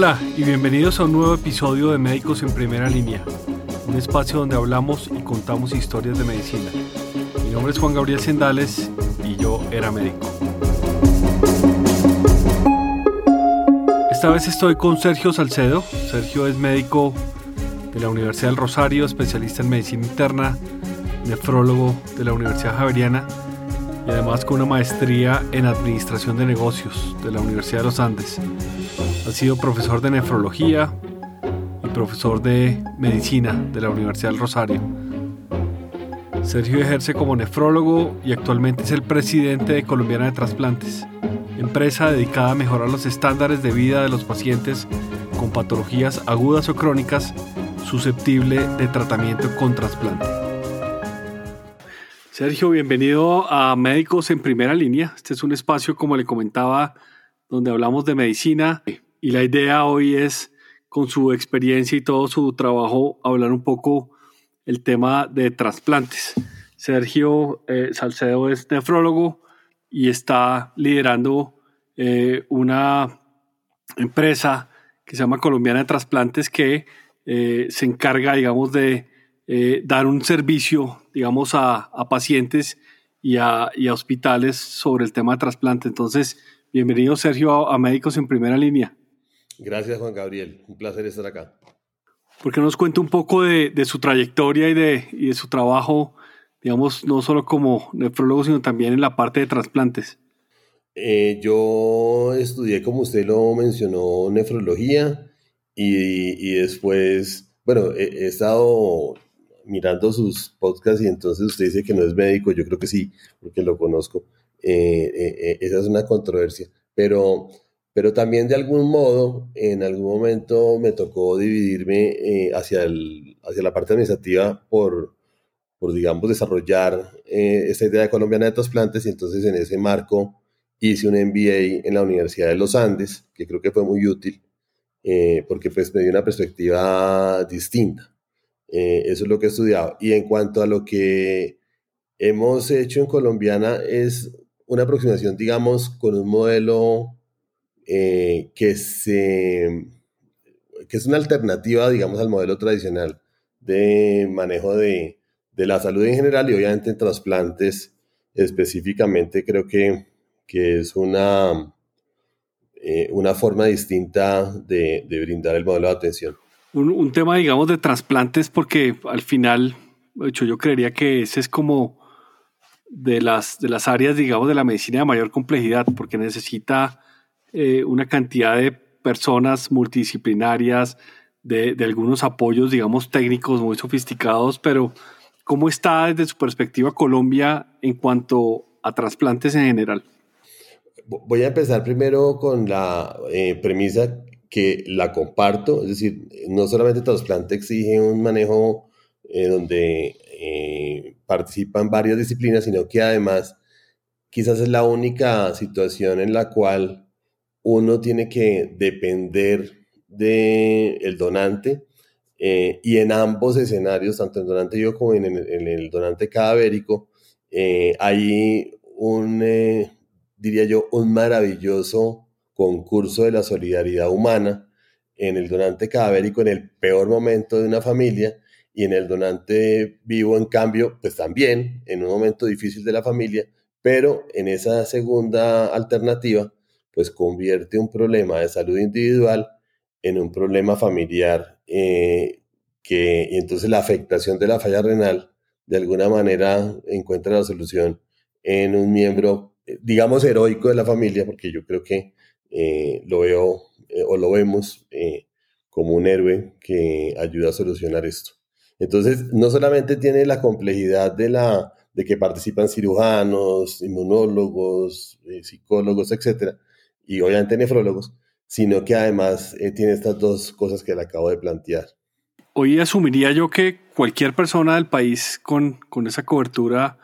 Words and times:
Hola 0.00 0.16
y 0.36 0.44
bienvenidos 0.44 1.00
a 1.00 1.06
un 1.06 1.12
nuevo 1.12 1.34
episodio 1.34 1.90
de 1.90 1.98
Médicos 1.98 2.44
en 2.44 2.54
Primera 2.54 2.88
Línea, 2.88 3.24
un 3.88 3.96
espacio 3.96 4.38
donde 4.38 4.54
hablamos 4.54 5.10
y 5.12 5.22
contamos 5.24 5.74
historias 5.74 6.16
de 6.16 6.24
medicina. 6.24 6.70
Mi 7.44 7.50
nombre 7.50 7.72
es 7.72 7.80
Juan 7.80 7.94
Gabriel 7.94 8.20
Sendales 8.20 8.92
y 9.24 9.34
yo 9.34 9.60
era 9.72 9.90
médico. 9.90 10.30
Esta 14.12 14.30
vez 14.30 14.46
estoy 14.46 14.76
con 14.76 14.98
Sergio 14.98 15.32
Salcedo. 15.32 15.82
Sergio 15.82 16.46
es 16.46 16.56
médico 16.56 17.12
de 17.92 17.98
la 17.98 18.08
Universidad 18.08 18.50
del 18.50 18.56
Rosario, 18.56 19.04
especialista 19.04 19.64
en 19.64 19.68
medicina 19.68 20.06
interna, 20.06 20.56
nefrólogo 21.26 21.92
de 22.16 22.22
la 22.22 22.34
Universidad 22.34 22.78
Javeriana 22.78 23.26
y 24.06 24.12
además 24.12 24.44
con 24.44 24.60
una 24.60 24.70
maestría 24.70 25.42
en 25.50 25.66
administración 25.66 26.36
de 26.36 26.46
negocios 26.46 27.16
de 27.24 27.32
la 27.32 27.40
Universidad 27.40 27.78
de 27.78 27.84
los 27.86 27.98
Andes. 27.98 28.40
Ha 29.28 29.32
sido 29.32 29.58
profesor 29.58 30.00
de 30.00 30.10
nefrología 30.10 30.90
y 31.84 31.88
profesor 31.88 32.40
de 32.40 32.82
medicina 32.98 33.52
de 33.52 33.82
la 33.82 33.90
Universidad 33.90 34.30
del 34.30 34.40
Rosario. 34.40 34.80
Sergio 36.42 36.78
ejerce 36.78 37.12
como 37.12 37.36
nefrólogo 37.36 38.16
y 38.24 38.32
actualmente 38.32 38.84
es 38.84 38.90
el 38.90 39.02
presidente 39.02 39.74
de 39.74 39.82
Colombiana 39.82 40.24
de 40.24 40.32
Trasplantes, 40.32 41.06
empresa 41.58 42.10
dedicada 42.10 42.52
a 42.52 42.54
mejorar 42.54 42.88
los 42.88 43.04
estándares 43.04 43.62
de 43.62 43.70
vida 43.70 44.00
de 44.00 44.08
los 44.08 44.24
pacientes 44.24 44.88
con 45.38 45.50
patologías 45.50 46.22
agudas 46.24 46.70
o 46.70 46.74
crónicas 46.74 47.34
susceptible 47.84 48.66
de 48.78 48.88
tratamiento 48.88 49.54
con 49.56 49.74
trasplante. 49.74 50.24
Sergio, 52.30 52.70
bienvenido 52.70 53.46
a 53.52 53.76
Médicos 53.76 54.30
en 54.30 54.40
Primera 54.40 54.72
Línea. 54.72 55.12
Este 55.14 55.34
es 55.34 55.42
un 55.42 55.52
espacio, 55.52 55.96
como 55.96 56.16
le 56.16 56.24
comentaba, 56.24 56.94
donde 57.50 57.70
hablamos 57.70 58.06
de 58.06 58.14
medicina 58.14 58.82
y 59.20 59.30
la 59.30 59.42
idea 59.42 59.84
hoy 59.84 60.14
es, 60.14 60.52
con 60.88 61.08
su 61.08 61.32
experiencia 61.32 61.98
y 61.98 62.00
todo 62.00 62.28
su 62.28 62.52
trabajo, 62.52 63.20
hablar 63.24 63.52
un 63.52 63.62
poco 63.62 64.10
el 64.64 64.82
tema 64.82 65.26
de 65.26 65.50
trasplantes. 65.50 66.34
Sergio 66.76 67.64
eh, 67.68 67.90
Salcedo 67.92 68.50
es 68.50 68.70
nefrólogo 68.70 69.42
y 69.90 70.08
está 70.08 70.72
liderando 70.76 71.54
eh, 71.96 72.44
una 72.48 73.20
empresa 73.96 74.70
que 75.04 75.16
se 75.16 75.22
llama 75.22 75.38
Colombiana 75.38 75.80
de 75.80 75.86
Trasplantes 75.86 76.50
que 76.50 76.86
eh, 77.26 77.66
se 77.70 77.86
encarga, 77.86 78.34
digamos, 78.34 78.72
de 78.72 79.08
dar 79.84 80.06
un 80.06 80.22
servicio, 80.22 81.00
digamos, 81.14 81.54
a, 81.54 81.90
pacientes 82.10 82.76
y 83.22 83.38
a, 83.38 83.64
a, 83.64 83.92
hospitales 83.92 84.56
sobre 84.56 85.06
el 85.06 85.14
tema 85.14 85.32
de 85.32 85.38
trasplante. 85.38 85.88
Entonces, 85.88 86.38
bienvenido, 86.70 87.16
Sergio, 87.16 87.70
a 87.70 87.78
Médicos 87.78 88.18
en 88.18 88.28
Primera 88.28 88.58
Línea. 88.58 88.97
Gracias, 89.58 89.98
Juan 89.98 90.14
Gabriel. 90.14 90.64
Un 90.68 90.78
placer 90.78 91.04
estar 91.06 91.26
acá. 91.26 91.58
¿Por 92.42 92.52
qué 92.52 92.60
nos 92.60 92.76
cuenta 92.76 93.00
un 93.00 93.08
poco 93.08 93.42
de, 93.42 93.72
su 93.84 93.98
trayectoria 93.98 94.68
y 94.68 94.74
de, 94.74 95.04
de, 95.12 95.34
su 95.34 95.48
trabajo, 95.48 96.14
digamos, 96.62 97.04
no 97.04 97.20
solo 97.20 97.44
como 97.44 97.90
nefrólogo, 97.92 98.44
sino 98.44 98.62
también 98.62 98.92
en 98.92 99.00
la 99.00 99.16
parte 99.16 99.40
de 99.40 99.46
trasplantes? 99.48 100.18
Eh, 100.94 101.38
yo 101.42 102.34
estudié, 102.34 102.82
como 102.82 103.00
usted 103.00 103.24
lo 103.24 103.54
mencionó, 103.54 104.30
nefrología 104.30 105.30
y, 105.74 106.54
después, 106.54 107.52
bueno, 107.64 107.92
he, 107.92 108.26
estado 108.26 109.14
mirando 109.64 110.12
sus 110.12 110.56
podcasts 110.58 111.02
y 111.02 111.06
entonces 111.06 111.46
usted 111.46 111.66
dice 111.66 111.84
que 111.84 111.94
no 111.94 112.02
es 112.02 112.14
médico, 112.14 112.50
yo 112.50 112.64
creo 112.64 112.78
que 112.78 112.88
sí, 112.88 113.12
porque 113.40 113.62
lo 113.62 113.78
conozco. 113.78 114.24
Eh, 114.60 115.10
eh, 115.14 115.58
esa 115.60 115.78
es 115.78 115.86
una 115.86 116.04
controversia, 116.04 116.68
pero 116.94 117.48
pero 117.92 118.12
también 118.12 118.48
de 118.48 118.54
algún 118.54 118.88
modo, 118.90 119.48
en 119.54 119.82
algún 119.82 120.06
momento 120.06 120.78
me 120.78 120.92
tocó 120.92 121.36
dividirme 121.36 122.10
eh, 122.10 122.52
hacia, 122.54 122.84
el, 122.84 123.38
hacia 123.42 123.62
la 123.62 123.72
parte 123.72 123.92
administrativa 123.92 124.64
por, 124.68 125.14
por 125.78 125.92
digamos, 125.92 126.28
desarrollar 126.28 127.10
eh, 127.24 127.66
esta 127.68 127.86
idea 127.86 128.02
de 128.02 128.10
colombiana 128.10 128.46
de 128.46 128.52
trasplantes 128.52 129.06
y 129.06 129.10
entonces 129.10 129.44
en 129.44 129.54
ese 129.56 129.78
marco 129.78 130.34
hice 130.80 131.08
un 131.08 131.14
MBA 131.14 131.86
en 131.88 131.94
la 131.94 132.02
Universidad 132.02 132.48
de 132.48 132.54
los 132.54 132.74
Andes, 132.76 133.24
que 133.34 133.46
creo 133.46 133.60
que 133.60 133.72
fue 133.72 133.84
muy 133.84 134.06
útil, 134.06 134.40
eh, 135.02 135.44
porque 135.48 135.70
pues 135.70 135.92
me 135.94 136.02
dio 136.02 136.10
una 136.10 136.24
perspectiva 136.24 137.44
distinta. 137.44 138.14
eso 138.68 139.24
es 139.24 139.28
lo 139.28 139.38
que 139.38 139.46
he 139.46 139.48
estudiado. 139.48 139.96
Y 140.00 140.12
en 140.12 140.28
cuanto 140.28 140.62
a 140.62 140.66
lo 140.66 140.84
que 140.84 141.58
hemos 142.18 142.70
hecho 142.70 143.00
en 143.00 143.06
colombiana 143.06 143.76
es 143.88 144.30
una 144.66 144.82
aproximación, 144.82 145.36
digamos, 145.36 145.90
con 145.90 146.14
un 146.14 146.28
modelo 146.28 147.17
eh, 147.90 148.52
que, 148.54 148.70
es 148.72 149.06
una 151.06 151.16
alternativa, 151.16 151.88
digamos, 151.88 152.20
al 152.20 152.28
modelo 152.28 152.58
tradicional 152.58 153.22
de 153.60 154.28
manejo 154.30 154.76
de, 154.76 155.16
la 155.56 155.80
salud 155.80 156.04
en 156.04 156.14
general 156.14 156.48
y 156.48 156.54
obviamente 156.54 156.90
en 156.90 156.98
trasplantes 156.98 157.96
específicamente 158.34 159.44
creo 159.44 159.66
que, 159.66 160.06
es 160.46 160.94
una, 160.96 161.74
eh, 162.76 163.08
una 163.10 163.34
forma 163.34 163.64
distinta 163.64 164.52
de, 164.52 165.06
brindar 165.08 165.56
el 165.56 165.64
modelo 165.64 165.88
de 165.88 165.94
atención. 165.94 166.36
Un, 166.74 166.90
un, 166.90 167.10
tema, 167.10 167.36
digamos, 167.36 167.66
de 167.68 167.78
trasplantes, 167.78 168.50
porque 168.50 168.96
al 169.04 169.22
final, 169.22 169.74
de 170.14 170.28
hecho, 170.28 170.44
yo 170.44 170.58
creería 170.58 170.92
que 170.92 171.22
ese 171.22 171.40
es 171.40 171.48
como 171.48 171.98
de 172.90 173.22
las, 173.22 173.58
de 173.58 173.70
las 173.70 173.88
áreas, 173.88 174.16
digamos, 174.16 174.46
de 174.46 174.54
la 174.54 174.64
medicina 174.64 174.98
de 175.00 175.06
mayor 175.06 175.30
complejidad, 175.30 175.86
porque 175.96 176.18
necesita 176.18 177.00
eh, 177.52 177.84
una 177.84 178.06
cantidad 178.06 178.56
de 178.56 178.72
personas 178.72 179.72
multidisciplinarias, 179.72 180.98
de, 181.42 181.74
algunos 181.80 182.24
apoyos, 182.24 182.70
digamos, 182.70 183.10
técnicos 183.10 183.62
muy 183.62 183.76
sofisticados, 183.76 184.58
pero 184.58 184.92
¿cómo 185.44 185.68
está 185.68 186.06
desde 186.06 186.26
su 186.26 186.36
perspectiva 186.36 186.92
Colombia 186.92 187.78
en 187.80 187.94
cuanto 187.94 188.66
a 188.82 188.94
trasplantes 188.94 189.54
en 189.54 189.64
general? 189.64 190.04
Voy 191.06 191.42
a 191.42 191.48
empezar 191.48 191.84
primero 191.84 192.36
con 192.36 192.68
la 192.68 193.18
eh, 193.32 193.54
premisa 193.54 194.22
que 194.50 194.84
la 194.86 195.12
comparto, 195.12 195.82
es 195.82 195.88
decir, 195.88 196.28
no 196.48 196.66
solamente 196.66 197.00
trasplante 197.00 197.54
exige 197.54 197.98
un 197.98 198.22
manejo 198.22 198.90
eh, 199.24 199.48
donde 199.48 200.16
participan 201.26 201.90
varias 201.90 202.16
disciplinas, 202.16 202.64
sino 202.64 202.88
que 202.88 203.02
además 203.02 203.56
quizás 204.30 204.60
es 204.60 204.68
la 204.68 204.82
única 204.82 205.54
situación 205.54 206.20
en 206.20 206.32
la 206.32 206.50
cual 206.50 207.07
uno 207.62 208.00
tiene 208.00 208.28
que 208.28 208.74
depender 208.76 209.70
del 210.06 211.16
donante 211.18 211.84
eh, 212.38 212.80
y 212.84 212.98
en 212.98 213.12
ambos 213.12 213.56
escenarios, 213.56 214.18
tanto 214.18 214.38
en 214.38 214.44
el 214.44 214.48
donante 214.48 214.78
yo 214.78 214.94
como 214.94 215.14
en 215.14 215.24
el, 215.26 215.90
donante 215.90 216.28
cadavérico, 216.28 217.10
eh, 217.50 217.96
hay 217.98 218.78
un, 218.96 219.42
eh, 219.42 219.90
diría 220.36 220.64
yo, 220.64 220.88
un 220.92 221.12
maravilloso 221.12 222.28
concurso 222.54 223.24
de 223.24 223.32
la 223.32 223.42
solidaridad 223.42 224.10
humana 224.10 224.70
en 225.16 225.36
el 225.36 225.48
donante 225.48 225.88
cadavérico 225.88 226.42
en 226.42 226.48
el 226.48 226.70
peor 226.70 227.08
momento 227.08 227.60
de 227.60 227.66
una 227.66 227.82
familia 227.82 228.38
y 228.72 228.84
en 228.84 228.92
el 228.92 229.08
donante 229.08 230.00
vivo, 230.04 230.36
en 230.36 230.44
cambio, 230.44 230.98
pues 231.00 231.16
también 231.16 231.82
en 231.86 232.04
un 232.04 232.10
momento 232.10 232.46
difícil 232.46 232.84
de 232.84 232.92
la 232.92 233.02
familia, 233.02 233.44
pero 233.82 234.24
en 234.34 234.46
esa 234.46 234.84
segunda 234.84 235.66
alternativa, 235.74 236.52
pues 236.98 237.12
convierte 237.12 237.78
un 237.78 237.88
problema 237.88 238.40
de 238.40 238.48
salud 238.48 238.76
individual 238.76 239.46
en 240.02 240.18
un 240.18 240.32
problema 240.32 240.74
familiar 240.74 241.60
eh, 241.68 242.42
que, 242.82 243.28
y 243.30 243.36
entonces 243.36 243.70
la 243.70 243.78
afectación 243.78 244.36
de 244.40 244.48
la 244.48 244.58
falla 244.58 244.82
renal 244.82 245.30
de 245.64 245.76
alguna 245.76 246.08
manera 246.08 246.74
encuentra 246.88 247.34
la 247.36 247.44
solución 247.44 248.00
en 248.42 248.74
un 248.74 248.92
miembro, 248.92 249.54
eh, 249.64 249.78
digamos, 249.80 250.24
heroico 250.24 250.70
de 250.70 250.74
la 250.74 250.84
familia, 250.84 251.24
porque 251.24 251.52
yo 251.52 251.64
creo 251.64 251.84
que 251.84 252.14
eh, 252.50 253.04
lo 253.06 253.20
veo 253.20 253.62
o 254.08 254.16
lo 254.16 254.32
vemos 254.32 254.88
como 255.70 255.92
un 255.94 256.08
héroe 256.08 256.56
que 256.60 257.14
ayuda 257.16 257.50
a 257.50 257.52
solucionar 257.52 258.06
esto. 258.06 258.32
Entonces, 258.80 259.32
no 259.32 259.50
solamente 259.50 259.94
tiene 259.94 260.26
la 260.26 260.40
complejidad 260.40 261.12
de, 261.12 261.28
la, 261.28 261.72
de 261.92 262.04
que 262.04 262.16
participan 262.16 262.68
cirujanos, 262.68 263.82
inmunólogos, 263.82 265.20
psicólogos, 265.42 266.10
etcétera, 266.10 266.58
y 267.08 267.22
obviamente 267.22 267.56
nefrólogos, 267.56 268.12
sino 268.46 268.84
que 268.84 268.94
además 268.94 269.56
eh, 269.58 269.72
tiene 269.72 269.92
estas 269.92 270.18
dos 270.18 270.52
cosas 270.52 270.84
que 270.84 270.94
le 270.94 271.02
acabo 271.02 271.30
de 271.30 271.38
plantear. 271.38 271.86
Hoy 272.52 272.78
asumiría 272.78 273.32
yo 273.32 273.48
que 273.48 273.78
cualquier 273.96 274.34
persona 274.34 274.74
del 274.74 274.86
país 274.86 275.40
con, 275.42 275.80
con 275.88 276.06
esa 276.06 276.24
cobertura 276.24 276.98